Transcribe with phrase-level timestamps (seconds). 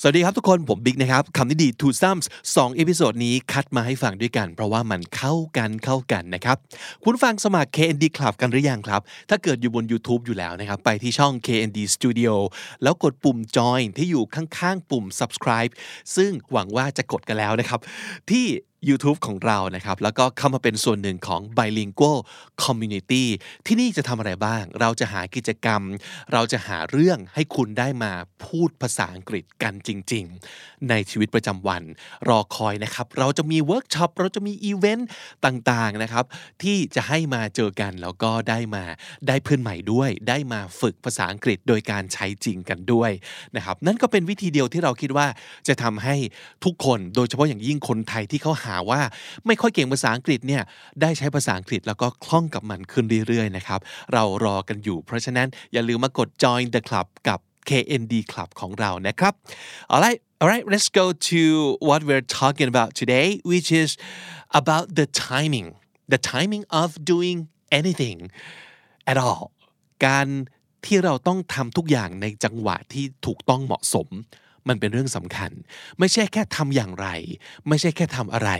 [0.00, 6.56] สวัสดีครับทุกคนผมบิ๊กนะครับคำนี้ดี two sums สองเอพิโซดนี้คัดมาให้ฟังด้วยกัน เพราะว่ามันเข้ากันเข้ากันนะครับ
[7.02, 12.32] คุณฟังสมัคร KND Club กันหรือยังครับ ถ้าเกิดอยู่บน YouTube อยู่แล้วนะครับ ไปที่ช่อง KND Studio
[12.82, 15.72] แล้วกดปุ่ม join ที่อยู่ข้างๆ ปุ่ม subscribe
[16.16, 17.80] ซึ่งหวังว่าจะกดกันแล้วนะครับ
[18.30, 18.46] ที่
[18.88, 22.18] YouTube ของเรานะครับ แล้วก็เข้ามาเป็นส่วนหนึ่งของ Bilingual
[22.64, 23.24] Community
[23.66, 25.82] ที่นี่จะทำอะไรบ้าง เราจะหากิจกรรม
[26.32, 28.12] เราจะหาเรื่องให้คุณได้มา
[28.44, 30.24] พูดภาษาอังกฤษกันจริง
[30.56, 31.82] ๆ ในชีวิตประจำวัน
[32.28, 35.08] รอคอยนะครับ เราจะมีเวิร์กช็อป เราจะมีอีเวนต์
[35.46, 36.24] ต่างๆนะครับ
[36.62, 38.84] ที่จะให้มาเจอกัน แล้วก็ได้มา
[39.28, 43.10] ได้เพื่อนใหม่ด้วย ได้มาฝึกภาษาอังกฤษโดยการใช้จริงกันด้วย
[43.56, 45.26] นะครับ นั่นก็เป็นวิธีเดียวที่เราคิดว่า
[45.68, 46.16] จะทำให้
[46.64, 49.00] ทุกคน โดยเฉพาะอย่างยิ่งคนไทยที่เขาหาว่า
[49.46, 50.62] ไม่ค่อยเก่งภาษาอังกฤษเนี่ย
[51.00, 53.80] ได้ใช้ภาษาอังกฤษแล้วก็คล่องกับมันขึ้นเรื่อยๆนะครับ
[54.12, 59.32] เรารอกันอยู่ เพราะฉะนั้นอย่าลืมมากด join the club กับ KND Club ของเรานะครับ
[59.92, 61.40] alright alright let's go to
[61.88, 63.90] what we're talking about today which is
[64.60, 65.68] about the timing
[66.12, 67.38] the timing of doing
[67.78, 68.18] anything
[69.10, 69.44] at all
[70.06, 70.26] การ
[70.86, 74.08] ที่เราต้องทำทุกอย่างในจังหวะที่ถูกต้องเหมาะสม
[74.68, 75.50] มันเป็นเรื่องสำคัญ
[75.98, 77.08] ไม่ใช่แค่ทำอย่างไร
[77.68, 78.50] ไม่ใช่แค่ทำอะไร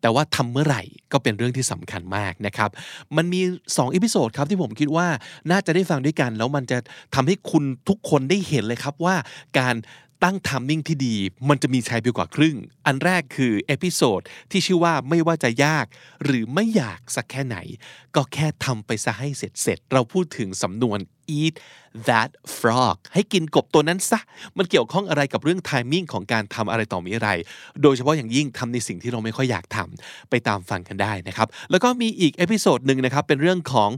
[0.00, 2.70] แต่ว่าทำเมื่อไหร่ก็เป็นเรื่องที่สำคัญมากนะครับ
[3.16, 5.08] มันมี2อีพิโซดครับที่ผมคิดว่า
[5.50, 6.78] น่าจะได้ฟังด้วยกัน แล้วมันจะ
[7.14, 9.16] ทำให้คุณทุกคนได้เห็นเลยครับว่า
[9.58, 9.76] การ
[10.24, 11.16] ตั้ง timing ที่ดี
[11.48, 14.20] มันจะมีชัยไปกว่าครึ่ง อันแรกคือ episode
[14.50, 15.86] ที่ชื่อว่าไม่ว่าจะยาก
[16.24, 17.56] หรือไม่อยากสักแค่ไหน
[18.16, 20.98] ก็แค่ทำไปซะให้เสร็จเสร็จ เราพูดถึงสำนวน
[21.38, 21.54] eat
[22.08, 24.20] that frog ให้กินกบตัวนั้นซะ
[24.58, 27.30] มันเกี่ยวข้องอะไรกับเรื่อง timing ของการทำอะไรต่อมีอะไร
[27.82, 33.90] โดยเฉพาะอย่างยิ่งทำในสิ่งที่เราไม่ค่อยอยากทำไปตามฟังกันได้นะครับ แล้วก็มีอีกเอพิโซดหนึ่งนะครับ เป็นเรื่องของ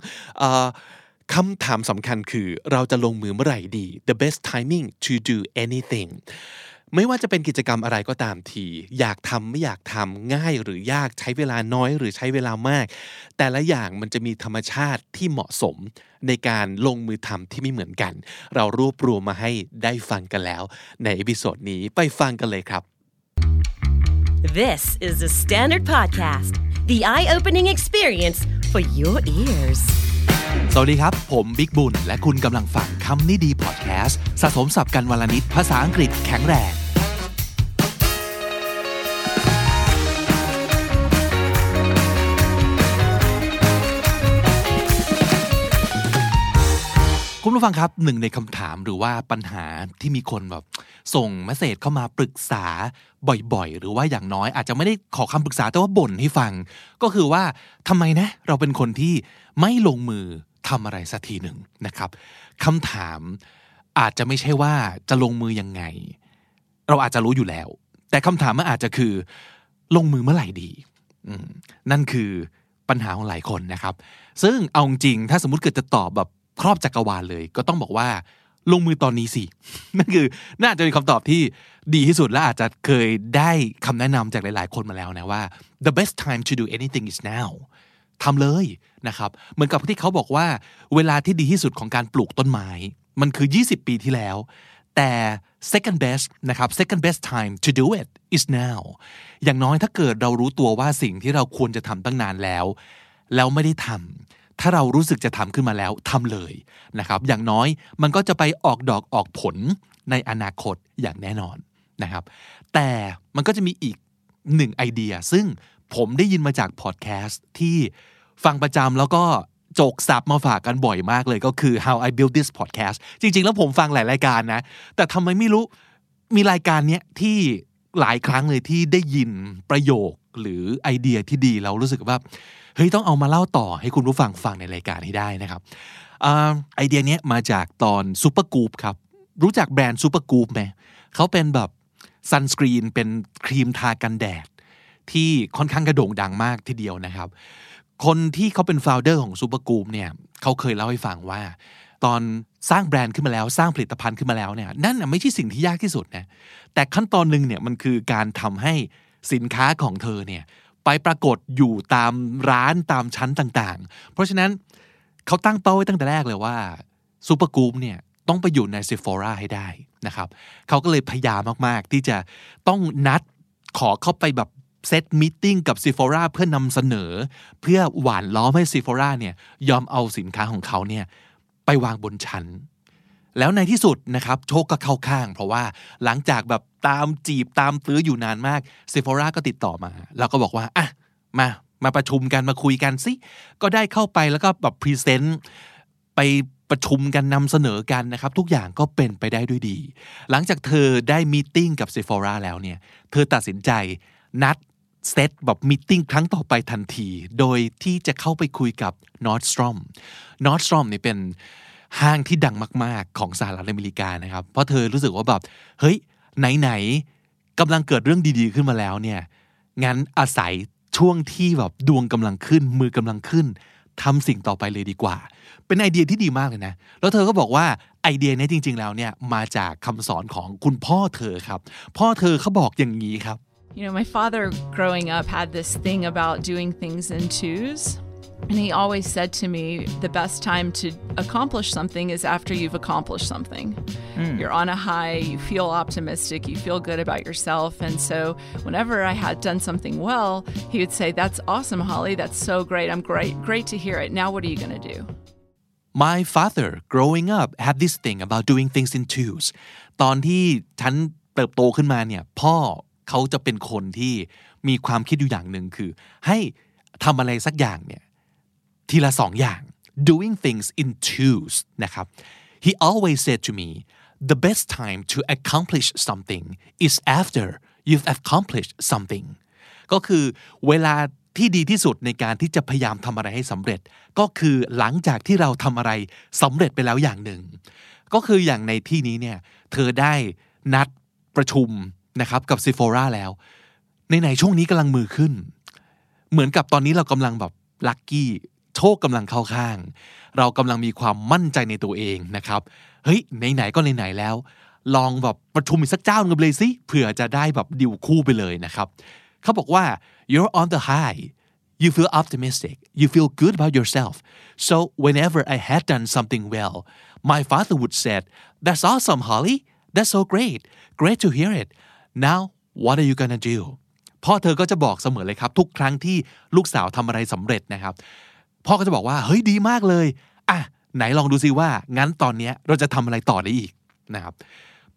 [1.34, 6.08] คำถามสำคัญคือเราจะลงมือเมื่อไหร่ดี the best timing to do anything
[6.94, 8.66] ไม่ว่าจะเป็นกิจกรรมอะไรก็ตามที
[9.00, 12.86] อยากทำไม่อยากทำง่ายหรือยากใช้เวลาน้อยหรือใช้เวลามาก
[13.38, 15.76] แต่ละอย่างมันจะมีธรรมชาติที่เหมาะสม
[16.26, 18.12] ในการลงมือทำที่ไม่เหมือนกัน
[18.54, 19.50] เรารวบรวมมาให้
[19.82, 20.62] ได้ฟังกันแล้ว
[21.04, 22.82] ใน episode นี้ไปฟังกันเลยครับ
[24.60, 26.52] This is the Standard Podcast,
[26.92, 28.38] the eye opening experience
[28.72, 29.80] for your ears.
[30.74, 36.72] สวัสดีครับ ผมบิ๊กบุญ และคุณกำลังฟังคำนี้ดีพอดแคสต์ สะสมศัพท์กันวันละนิดภาษาอังกฤษแข็งแรง
[47.48, 49.64] คุณผู้ฟังครับหนึ่งในคำถามหรือว่าปัญหา
[50.00, 50.64] ที่มีคนแบบ
[51.14, 52.64] ส่งเมสเซจเข้ามาปรึกษา
[53.54, 56.52] บ่อยๆ หรือว่าอย่างน้อยอาจจะไม่ได้ขอคำปรึกษาแต่ว่าบ่นให้ฟัง
[57.02, 57.42] ก็คือว่า
[57.88, 59.14] ทำไมนะเราเป็นคนที่
[59.60, 60.24] ไม่ลงมือ
[60.68, 62.10] ทำอะไรสักทีหนึ่งนะครับ
[62.64, 63.20] คำถาม
[63.98, 64.74] อาจจะไม่ใช่ว่า
[65.08, 65.82] จะลงมือยังไง
[66.88, 67.68] เราอาจจะรู้อยู่แล้ว
[68.10, 69.12] แต่คำถามมันอาจจะคือ
[69.96, 70.70] ลงมือเมื่อไหร่ดี
[71.90, 72.30] นั่นคือ
[72.88, 73.94] ปัญหาของหลายคนนะครับ
[74.42, 76.28] ซึ่งเอาจริงถ้าสมมติเกิดจะตอบแบบ
[76.60, 78.08] ครอบจักรวาลเลย ก็ต้องบอกว่า
[78.72, 79.44] ลงมือตอนนี้สิ
[79.98, 80.26] นั่นคือ
[80.62, 81.42] น่าจะเป็นคำตอบที่
[81.94, 83.50] ดีที่สุดและอาจจะเคยได้
[83.86, 85.42] คำแนะนำจากหลาย ๆ คนมาแล้วนะว่า
[85.86, 87.48] the best time to do anything is now
[88.22, 88.66] ทำเลย
[89.08, 90.46] นะครับ เหมือนกับที่เขาบอกว่า
[90.94, 92.68] เวลาที่ดีที่สุดของการปลูกต้นไม้
[93.20, 94.36] มันคือ 20 ปีที่แล้ว
[94.96, 95.10] แต่
[95.72, 98.80] second best นะครับ second best time to do it is now
[99.44, 102.64] อย่างน้อยถ้าเกิดเรารู้ตัวว่าสิ่งที่เราควรจะทำตั้งนานแล้ว
[103.34, 106.52] แล้วไม่ได้ทำ ถ้าเรารู้สึกจะทำขึ้นมาแล้วทำเลย
[106.98, 107.68] นะครับ อย่างน้อย
[108.02, 109.56] มันก็จะไปออกดอกออกผล
[110.10, 111.56] ในอนาคตอย่างแน่นอน
[112.02, 112.24] นะครับ
[112.74, 112.88] แต่
[113.36, 113.96] มันก็จะมีอีก
[114.56, 115.44] หนึ่งไอเดีย ซึ่ง
[115.94, 117.76] ผมได้ยินมาจากพอดแคสต์ที่
[118.44, 119.22] ฟังประจำแล้วก็
[119.74, 124.60] โจกซับมาฝากกันบ่อยมากเลยก็คือ how I built this podcast จริง ๆ แล้วผมฟังหลายรายการนะ
[124.96, 125.64] แต่ทำไมไม่รู้
[126.36, 127.36] มีรายการเนี้ยที่
[128.00, 129.30] หลายครั้งเลยที่ได้ยิน
[129.70, 132.16] ประโยค หรือไอเดียที่ดีเรารู้สึกว่า
[132.76, 135.60] เฮ้ยต้องเอามาเล่าต่อให้คุณผู้ฟังฟังในรายการให้ได้นะครับ
[136.24, 136.26] อ
[136.76, 138.96] ไอเดียนี้มาจากตอน Supergoop ครับ
[139.42, 140.62] รู้จักแบรนด์ Supergoop ไหม
[141.14, 141.70] เขาเป็นแบบ
[142.30, 143.08] sunscreen เป็น
[143.46, 144.46] ครีมทากันแดด
[145.10, 147.28] ที่ค่อนข้างจะโด่งดังมากทีเดียวนะครับ
[148.04, 150.08] คนที่เขาเป็นฟ o วเดอร์ของซูเปอร์กูมเนี่ย
[150.42, 151.42] เขาเคยเล่าให้ฟังว่า
[152.04, 152.20] ตอน
[152.70, 156.26] สร้างแบรนด์ขึ้นมาแล้วสร้างผลิตภัณฑ์ขึ้นมาแล้วเนี่ยนั่นน่ะไม่ใช่สิ่งที่ยากที่สุดนะ
[156.74, 158.74] แต่ขั้นตอนหนึ่งเนี่ยมันคือการทำให้
[159.32, 160.42] สินค้าของเธอเนี่ย
[160.84, 162.12] ไปปรากฏอยู่ตาม
[162.50, 164.50] ร้านตามชั้นต่างๆ เพราะฉะนั้น
[165.26, 166.56] เขาตั้งเป้าไว้ตั้งแต่แรกเลยว่า
[167.28, 167.98] Supergoop เนี่ย
[168.28, 169.68] ต้องไปอยู่ในเซฟ o ราให้ได้
[170.06, 170.28] นะครับ
[170.68, 172.16] เขาก็เลยพยายามมากๆ ที่จะ
[172.68, 173.22] ต้องนัด
[173.78, 174.48] ขอเข้าไปแบบ
[174.88, 177.10] set meeting กับ Sephora เพื่อนำเสนอ
[177.60, 179.34] เพื่อหว่านล้อมให้ Sephora เนี่ย
[179.68, 181.04] ยอมเอาสินค้าของเขาเนี่ย
[181.66, 182.44] ไปวางบนชั้น
[183.38, 185.62] แล้วในที่สุดนะครับโชคก็เข้าข้าง เพราะว่า
[186.04, 188.60] หลังจากแบบตามจีบตามตื้ออยู่นานมาก
[188.90, 190.86] Sephora ก็ติดต่อมา แล้วก็บอกว่าอะ
[191.38, 191.48] มา
[191.84, 193.12] มาประชุมกันมาคุยกันสิ
[193.62, 195.38] ก็ได้เข้าไปแล้วก็แบบ present
[196.16, 196.20] ไป
[196.70, 199.78] ประชุมกันนำเสนอกันนะครับ ทุกอย่างก็เป็นไปได้ด้วยดี
[200.30, 202.78] หลังจากเธอได้ meeting กับ Sephora แล้วเนี่ย
[203.10, 203.70] เธอตัดสินใจ
[204.42, 204.56] นัด
[205.10, 207.08] เซตแบบ meeting ครั้งต่อไปทันที
[207.38, 208.92] โดยที่จะเข้าไปคุยกับ
[209.26, 209.76] นอร์ s สตรอม
[210.46, 211.18] นอร์ s สตรอมนี่เป็น
[212.00, 215.42] ห้างที่ดังมาก ๆ ของสหรัฐอเมริกานะครับ เพราะเธอรู้สึกว่าแบบ
[215.80, 215.96] เฮ้ย
[216.38, 219.20] ไหนๆกำลังเกิดเรื่องดีๆขึ้นมาแล้วเนี่ย
[219.84, 220.52] งั้นอาศัย
[220.96, 223.46] ช่วงที่แบบดวงกำลังขึ้น มือกำลังขึ้น
[224.02, 225.16] ทำสิ่งต่อไปเลยดีกว่า
[225.66, 227.66] เป็นไอเดียที่ดีมากเลยนะ แล้วเธอก็บอกว่า
[228.02, 231.60] ไอเดียนี้จริง ๆ แล้วเนี่ยมาจากคำสอนของคุณพ่อเธอครับ
[231.98, 233.38] พ่อเธอเขาบอกอย่างนี้ครับ
[233.78, 234.42] You know, my father
[234.76, 237.82] growing up had this thing about doing things in twos.
[238.49, 242.75] And he always said to me, the best time to accomplish something is after you've
[242.75, 243.75] accomplished something.
[244.37, 247.81] You're on a high, you feel optimistic, you feel good about yourself.
[247.81, 252.15] And so, whenever I had done something well, he would say, That's awesome, Holly.
[252.15, 252.89] That's so great.
[252.91, 253.41] I'm great.
[253.41, 254.11] Great to hear it.
[254.11, 255.07] Now, what are you going to do?
[255.93, 259.45] My father growing up had this thing about doing things in twos
[260.01, 260.43] ตอนที่
[260.81, 260.93] ฉัน
[261.35, 262.55] เติบโตขึ้นมาเนี่ยพ่อ
[263.09, 264.13] เขาจะเป็นคนที่
[264.67, 265.89] มีความคิดอยู่อย่างหนึ่งคือ
[266.27, 266.37] ให้
[267.03, 268.01] ทำอะไรสักอย่างเนี่ย
[268.90, 269.60] ทีละสองอย่าง
[270.10, 271.54] doing things in twos
[271.84, 272.06] นะครับ
[272.64, 273.68] he always said to me
[274.30, 276.44] the best time to accomplish something
[276.86, 277.46] is after
[277.88, 279.26] you've accomplished something
[279.92, 280.24] ก็คือ
[280.68, 280.94] เวลา
[281.36, 283.80] ที่ดีที่สุดในการที่จะพยายามทำอะไรให้สำเร็จ
[284.18, 285.92] ก็คือหลังจากที่เราทำอะไร
[286.42, 287.40] สำเร็จไปแล้วอย่างหนึ่ง
[288.14, 289.38] ก็คืออย่างในที่นี้เนี่ย
[289.72, 290.14] เธอได้
[290.74, 290.88] นัด
[291.36, 291.68] ประชุม
[292.20, 293.30] นะครับกับซิโฟราแล้ว
[294.10, 295.32] ในไหนช่วงนี้กำลังมือขึ้น
[296.32, 297.52] เหมือนกับตอนนี้เรากำลังแบบ
[297.88, 298.30] ลัคกี้
[298.78, 299.78] โชคกำลังเข้าข้าง
[300.38, 302.60] เรากำลังมีความมั่นใจในตัวเองนะครับ
[303.04, 303.20] เฮ้ย
[303.54, 304.34] ไหนๆก็ไหนๆแล้ว
[304.94, 308.86] ลองแบบประชุมอีกสักเจ้านึงเลยสิเผื่อจะได้แบบดิวคู่ไปเลยนะครับ
[309.42, 309.84] เขาบอกว่า
[310.32, 311.20] you're on the high
[311.82, 314.14] you feel optimistic you feel good about yourself
[314.68, 316.76] so whenever I had done something well
[317.32, 318.22] my father would said
[318.64, 319.56] that's awesome Holly
[319.94, 320.60] that's so great
[321.00, 321.68] great to hear it
[322.28, 322.40] now
[322.84, 323.60] what are you gonna do
[324.24, 326.16] พ่อเธอก็จะบอกเสมอเลยครับ ทุกครั้งที่
[326.56, 327.94] ลูกสาวทำอะไรสำเร็จนะครับ
[328.68, 330.06] พ่อก็จะบอกว่าเฮ้ยดีมากเลย
[330.50, 330.58] อะ
[330.96, 333.72] ไหนลองดูซิว่างั้นตอนเนี้ยเราจะทำอะไรต่อได้อีก
[334.14, 334.34] นะครับ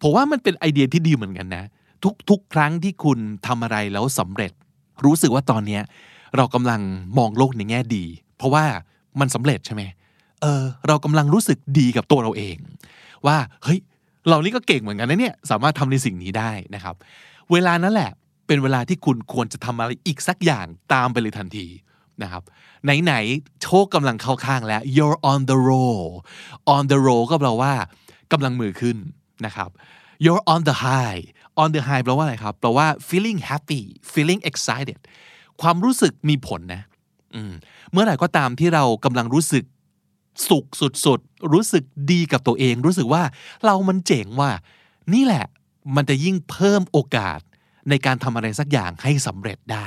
[0.02, 1.64] ผมว่ามันเป็นไอเดียที่ดีเหมือนกันนะ
[2.04, 4.52] ทุกทุกครั้งที่คุณทำอะไรแล้วสำเร็จ
[5.04, 5.82] รู้สึกว่าตอนเนี้ย
[6.36, 6.80] เรากำลัง
[7.18, 8.04] มองโลกในแง่ดี
[8.36, 8.64] เพราะว่า
[9.20, 9.82] มันสำเร็จใช่ไหม
[10.42, 12.56] เออเรากำลังรู้สึกดีกับตัวเราเอง
[13.26, 13.78] ว่าเฮ้ย
[14.28, 16.94] เรานี่ก็เก่งเหมือนกันนะเนี่ยสามารถทำในสิ่งนี้ได้นะครับ
[17.52, 18.10] เวลานั้นแหละ
[18.46, 21.66] เป็นเวลาที่คุณควรจะทำอะไรอีกสักอย่างตามไปเลยทันที
[22.22, 22.42] นะครับ
[23.02, 26.06] ไหนๆโชคกำลังเข้าข้างแล้ว you're on the roll
[26.74, 27.72] on the roll ก็แปลว่า
[28.32, 28.96] กำลังมือขึ้น
[29.46, 29.70] นะครับ
[30.24, 31.20] you're on the high
[31.62, 33.82] on the high แปลว่าอะไรครับแปลว่า feeling happy
[34.12, 35.00] feeling excited
[35.60, 36.82] ความรู้สึกมีผลนะ
[37.50, 37.52] ม
[37.92, 39.64] เมื่อไหร่ก็ตามที่เรากำลังรู้สึก
[40.48, 43.22] สุขสุดๆ รู้สึกดีกับตัวเอง รู้สึกว่า
[43.64, 44.50] เรามันเจ๋งว่า
[45.14, 45.46] นี่แหละ
[45.96, 47.40] มันจะยิ่งเพิ่มโอกาส
[47.88, 49.86] ในการทำอะไรสักอย่างให้สำเร็จได้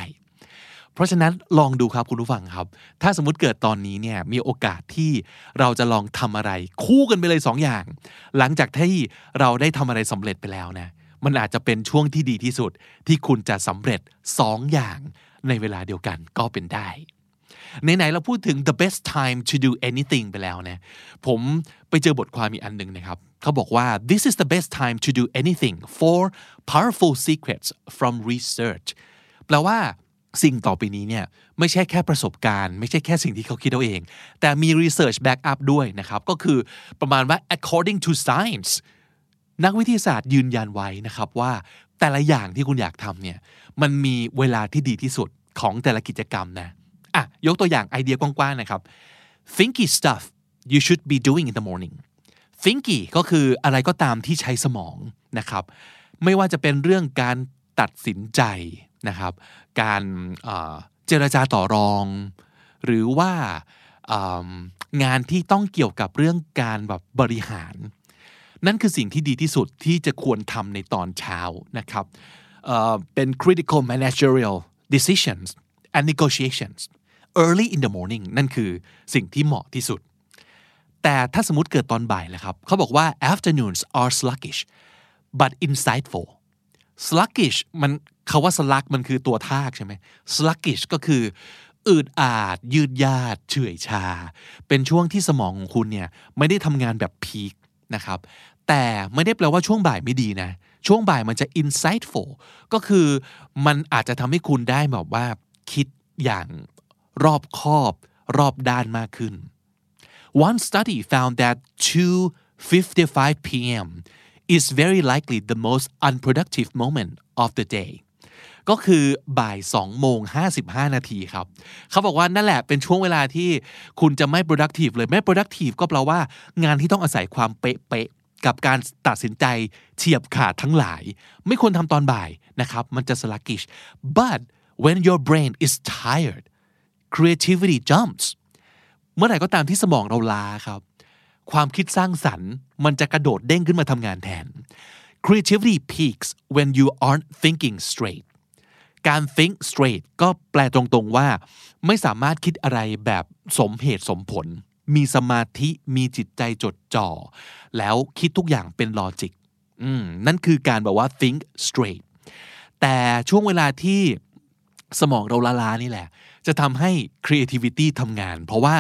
[0.96, 2.68] เพราะฉะนั้นลองดูครับคุณผู้ฟังครับ
[3.02, 5.12] ถ้าสมมติเกิดตอนนี้เนี่ยมีโอกาสที่
[5.60, 6.52] เราจะลองทำอะไร
[6.86, 7.84] คู่กันไปเลยสองอย่าง
[8.38, 8.96] หลังจากที่
[9.40, 10.88] เราได้ทำอะไรสำเร็จไปแล้วนะ
[11.26, 12.72] มันอาจจะเป็นช่วงที่ดีที่สุด
[13.08, 14.02] ที่คุณจะสำเร็จ
[14.40, 15.00] สองอย่าง
[15.48, 16.90] ในเวลาเดียวกันก็เป็นได้
[17.84, 20.78] ไหนๆเราพูดถึง the best time to do anything ไปแล้วนะ
[21.26, 21.40] ผม
[21.90, 26.20] ไปเจอบทความมีอันหนึ่งนะครับเขาบอกว่า this is the best time to do anything for
[26.74, 28.88] powerful secrets from research
[29.48, 29.78] แปลว่า
[30.44, 31.26] สิ่งต่อไปนี้เนี่ย
[31.60, 34.02] ไม่ใช่แค่ประสบการณ์ ไม่ใช่แค่สิ่งที่เขาคิดเอาเอง
[34.40, 36.58] แต่มี research back up ด้วยนะครับ ก็คือ
[37.02, 38.72] ประมาณว่า according to science
[39.64, 41.52] นักวิทยาศาสตร์ยืนยันไว้นะครับว่า
[42.00, 43.38] แต่ละอย่างที่คุณอยากทำเนี่ย
[43.82, 46.70] มันมีเวลาที่ดีที่สุดของแต่ละกิจกรรมนะ
[47.16, 48.82] อะยกตัวอย่างไอเดียกว้างๆนะครับ
[49.56, 50.24] thinky stuff
[50.72, 51.96] you should be doing in the morning
[52.64, 54.98] thinky ก็คืออะไรก็ตามที่ใช้สมอง
[55.40, 55.64] นะครับ
[56.24, 57.38] ไม่ว่าจะเป็นเรื่องการ
[57.80, 58.42] ตัดสินใจ
[59.10, 59.34] นะครับ
[59.82, 60.04] การ
[61.08, 62.06] เจรจาต่อรอง
[62.86, 63.32] หรือว่า
[65.04, 67.76] งานที่ต้องเกี่ยวกับเรื่องการแบบบริหาร
[68.66, 71.40] นั่นคือสิ่งที่ดีที่สุดที่จะควรทำในตอนเช้า
[71.78, 72.06] นะครับ
[73.14, 74.58] เป็น critical managerial
[74.96, 75.48] decisions
[75.96, 76.80] and negotiations
[77.44, 78.72] early in the morning นั่นคือ
[79.14, 80.00] สิ่งที่เหมาะที่สุด
[81.04, 84.60] แต่ถ้าสมมติเกิดตอนบ่ายแลครับ เขาบอกว่า afternoons are sluggish
[85.40, 86.28] but insightful
[87.08, 87.92] sluggish มัน
[88.30, 89.94] คาว่า slug มันคือตัวทากใช่ไหม
[90.36, 91.24] sluggish ก็คือ
[91.88, 94.06] อืดอาด ยืดยาดเฉื่อยชา
[94.68, 97.54] เป็นช่วงที่สมองของคุณเนี่ยไม่ได้ทำงานแบบพีค
[97.96, 98.20] นะครับ
[98.68, 98.84] แต่
[99.14, 100.50] ไม่ได้แปลว่าช่วงบ่ายไม่ดีนะ
[100.88, 102.30] ช่วงบ่ายมันจะ insightful
[102.74, 103.08] ก็คือ
[103.66, 105.26] มันอาจจะทำให้คุณได้แบบว่า
[105.72, 105.88] คิด
[106.24, 106.48] อย่าง
[107.24, 107.94] รอบคอบ
[108.38, 109.34] รอบด้านมากขึ้น
[110.48, 113.88] One study found that 2:55 p.m.
[114.56, 117.12] is very likely the most unproductive moment
[117.44, 117.92] of the day
[118.70, 119.04] ก็คือ
[119.40, 120.20] บ่าย2โมง
[120.58, 121.46] 55 นาทีครับ
[121.92, 123.50] เขาบอกว่านั่นแหละเป็นช่วงเวลาที่
[124.00, 126.20] คุณจะไม่ productive เลย ไม่ productive ก็แปลว่า
[126.64, 129.46] งานที่ต้องอาศัยความเป๊ะๆกับการตัดสินใจ
[129.98, 131.04] เฉียบขาดทั้งหลาย
[131.48, 132.30] ไม่ควรทำตอนบ่าย
[132.62, 133.64] นะครับ มันจะ sluggish
[134.18, 134.40] but
[134.84, 136.46] when your brain is tired
[137.16, 138.26] creativity jumps
[139.18, 140.82] เมื่อไหร่ก็ตามที่สมองเราล้าครับ
[141.52, 142.52] ความคิดสร้างสรรค์
[142.86, 144.46] มันจะกระโดดเด้งขึ้นมาทำงานแทน
[145.26, 148.26] creativity peaks when you aren't thinking straight
[149.08, 151.28] การ think straight ก็แปลตรงๆว่า
[151.86, 153.26] ไม่สามารถคิดอะไรแบบ
[153.60, 154.48] สมเหตุสมผล
[154.96, 157.10] มีสมาธิมีจิตใจจดจ่อ
[157.78, 159.34] แล้วคิดทุกอย่างเป็นลอจิก
[160.26, 161.38] นั่นคือการแบบว่า think
[161.68, 162.04] straight
[162.82, 162.98] แต่
[163.30, 164.02] ช่วงเวลาที่
[165.00, 166.08] สมองเราล้าๆนี่แหละ
[166.48, 166.92] จะทำให้
[167.26, 168.78] creativity ทำงาน เพราะว่า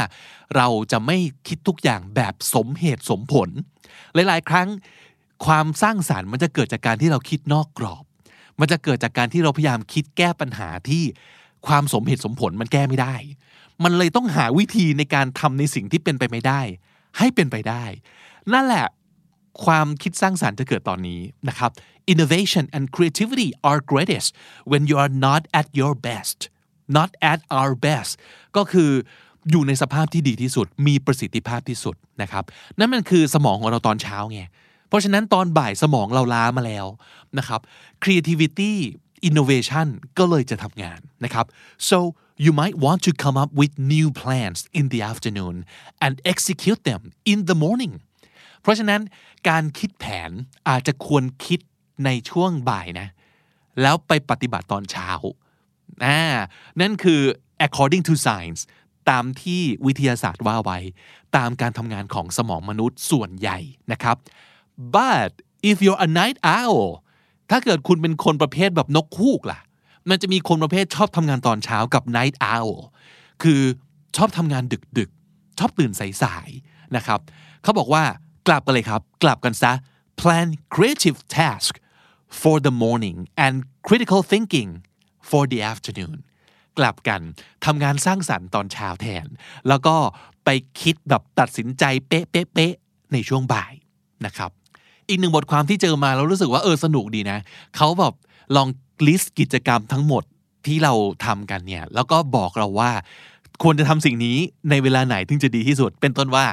[0.55, 3.49] เราจะไม่คิดทุกอย่างแบบสมเหตุสมผล
[4.13, 4.67] หลาย ๆ ครั้ง
[5.45, 8.03] ความสร้างสารรค์มันจะเกิดจากการที่เราคิดนอกกรอบ
[8.59, 11.03] มันจะเกิดจากการที่เราพยายามคิดแก้ปัญหาที่
[11.67, 13.15] ความสมเหตุสมผลมันแก้ไม่ได้
[13.83, 16.61] มันเลยต้องหาวิธีในการทำในสิ่งที่เป็นไปไม่ได้
[17.17, 17.83] ให้เป็นไปได้
[18.53, 18.85] นั่นแหละ
[19.63, 21.71] ความคิดสร้างสารรค์จะเกิดตอนนี้นะครับ
[22.13, 24.29] innovation and creativity are greatest
[24.71, 26.37] when you are not at your best
[26.97, 28.11] not at our best
[28.57, 28.91] ก็คือ
[29.51, 32.43] อยู่ในสภาพที่ดีที่สุด มีประสิทธิภาพที่สุดนะครับ
[32.79, 34.41] นั่นมันคือสมองของเราตอนเช้าไง
[34.87, 36.85] เพราะฉะนั้นตอนบ่ายสมองเราล้ามาแล้ว
[37.37, 37.61] นะครับ
[38.03, 38.73] creativity
[39.29, 41.45] innovation ก็เลยจะทำงานนะครับ
[41.89, 41.97] so
[42.45, 45.55] you might want to come up with new plans in the afternoon
[46.05, 47.93] and execute them in the morning
[48.65, 49.01] เพราะฉะนั้น
[49.49, 50.31] การคิดแผน
[50.69, 51.59] อาจจะควรคิด
[52.05, 53.07] ในช่วงบ่ายนะ
[53.81, 55.09] แล้วไปปฏิบัติตอนเช้า
[56.05, 56.19] อ่า
[56.81, 57.21] นั่นคือ
[57.65, 58.61] according to science
[59.09, 60.79] ตามที่วิทยาศาสตร์ว่าไว้
[61.37, 63.57] ตามการทำงานของสมองมนุษย์ส่วนใหญ่
[63.91, 64.17] นะครับ
[64.95, 65.31] but
[65.69, 66.85] if you're a night owl
[67.49, 69.59] ถ้าเกิดคุณเป็นคนประเภทแบบนกคูกล่ะ
[70.09, 72.75] มันจะมีคนประเภทชอบทำงานตอนเช้ากับ night owl
[73.43, 73.61] คือ
[74.17, 74.63] ชอบทำงาน
[74.97, 75.91] ดึกๆ ชอบตื่น
[76.23, 77.19] สายๆ นะครับ
[77.63, 78.03] เขาบอกว่า
[78.47, 79.71] กลับกันเลยครับ กลับกันซะ
[80.21, 81.73] plan creative task
[82.41, 83.55] for the morning and
[83.87, 84.69] critical thinking
[85.29, 86.17] for the afternoon
[86.77, 87.21] กลับกัน
[87.65, 89.25] ทำงานสร้างสรรค์ตอนเช้าแทน
[89.67, 89.95] แล้วก็
[90.45, 90.49] ไป
[90.81, 93.73] คิดแบบตัดสินใจเป๊ะๆในช่วงบ่าย
[94.25, 94.51] นะครับ
[95.09, 97.39] อีกหนึ่งบทความที่เจอมาแล้วรู้สึกว่าเออสนุกดีนะ
[97.75, 98.13] เขาแบบ
[98.55, 98.67] ลอง
[99.07, 100.23] ลิสต์กิจกรรมทั้งหมด
[100.65, 100.93] ที่เรา
[101.25, 102.91] ทำกันเนี่ย แล้วก็บอกเราว่า
[103.63, 104.37] ควรจะทำสิ่งนี้
[104.69, 106.45] ในเวลาไหนถึงจะดีที่สุด เป็นต้นว่า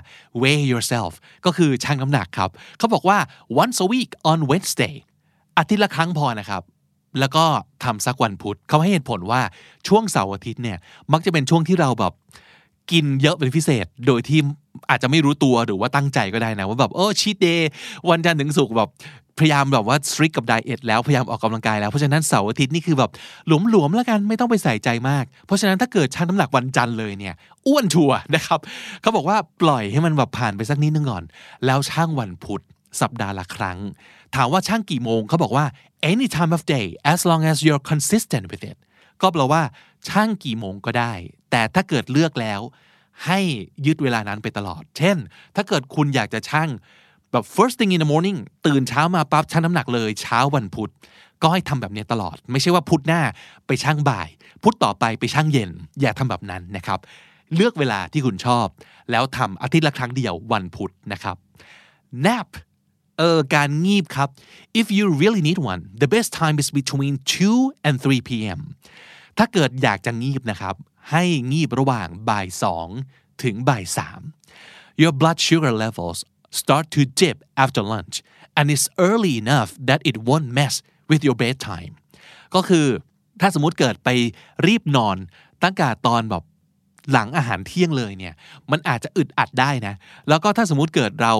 [0.42, 1.12] weigh yourself
[1.44, 3.18] ก็คือชั่งน้ำหนักครับ เขาบอกว่า
[3.62, 4.94] once a week on Wednesday
[5.58, 6.62] อาทิตย์ละครั้งพอนะครับ
[7.20, 7.44] แล้วก็
[7.84, 9.42] ทำสักวันพุธเขาให้เหตุผลว่า
[9.88, 10.78] ช่วงเสาร์อาทิตย์เนี่ย
[11.12, 12.12] มักจะเป็นช่วงที่เราแบบ
[12.90, 14.40] กินเยอะเป็นพิเศษ โดยที่
[14.90, 17.70] อาจจะไม่รู้ตัวหรือว่าตั้งใจก็ได้นะ ว่าแบบโอ้ชีตเดย์
[18.08, 18.90] วันจันทร์ถึงศุกร์แบบ
[19.38, 23.10] พยายามแบบว่าสตริกกับไดเอทแล้วพยายามออกกำลังกายแล้วเพราะฉะนั้นเสาร์อาทิตย์นี่คือแบบ
[23.46, 27.34] หลวมๆแล้วกันไม่ต้องไปใส่ใจมาก เพราะฉะนั้นถ้าเกิดชั่งน้ำหนักวันจันทร์เลยเนี่ย
[27.66, 28.60] อ้วนชัวนะครับ
[29.00, 31.24] เขาบอกว่าปล่อยให้มันแบบผ่านไปสักนิดนึงก่อน
[31.66, 32.62] แล้วช่างวันพุธ
[33.00, 33.78] สัปดาห์ละครั้ง
[34.34, 35.64] ถามว่าช่างกี่โมงเขาบอกว่า
[36.10, 38.76] any time of day as long as you're consistent with it
[39.22, 39.62] ก็แปลว่า
[40.08, 41.12] ช่างกี่โมงก็ได้
[41.50, 42.60] แต่ถ้าเกิดเลือกแล้ว
[43.26, 43.38] ให้
[43.86, 45.16] ยึดเวลานั้นไปตลอด เช่น
[45.56, 46.68] ถ้าเกิดคุณอยากจะช่าง
[47.32, 50.90] แบบ first thing in the morning ตื่นเช้ามาปั๊บชั่งน้ำหนักเลยเช้าวันพุธ
[51.42, 53.22] ก็ให้ทำแบบนี้ตลอด ไม่ใช่ว่าพุธหน้า
[53.66, 54.28] ไปช่างบ่าย
[54.62, 56.98] พุธต่อไปไปช่างเย็น อย่าทำแบบนั้นนะครับ
[57.54, 58.66] เลือกเวลาที่คุณชอบ
[59.10, 61.36] แล้วทำอาทิตย์ละครั้งเดียววันพุธนะครับ
[62.26, 62.48] nap
[63.18, 64.28] เออการงีบครับ
[64.80, 67.14] if you really need one the best time is between
[67.50, 68.60] 2 and 3 p.m.
[69.38, 70.74] ถ้าเกิดอยากจะงีบนะครับ
[71.10, 72.88] ให้งีบระหว่างบ่ายสอง
[73.42, 74.20] ถึงบ่ายสาม
[75.02, 76.18] your blood sugar levels
[76.60, 78.16] start to dip after lunch
[78.58, 80.74] and it's early enough that it won't mess
[81.10, 81.92] with your bedtime
[82.54, 82.86] ก็คือ
[83.40, 84.08] ถ้าสมมติเกิดไป
[84.66, 85.16] รีบนอน
[85.62, 86.44] ตั้งแต่ตอนแบบ
[87.12, 88.34] หลังอาหารเที่ยงเลยเนี่ย
[88.70, 89.94] มันอาจจะอึดอัดได้นะ
[90.28, 91.34] แล้วก็ถ้าสมมติเกิดเรา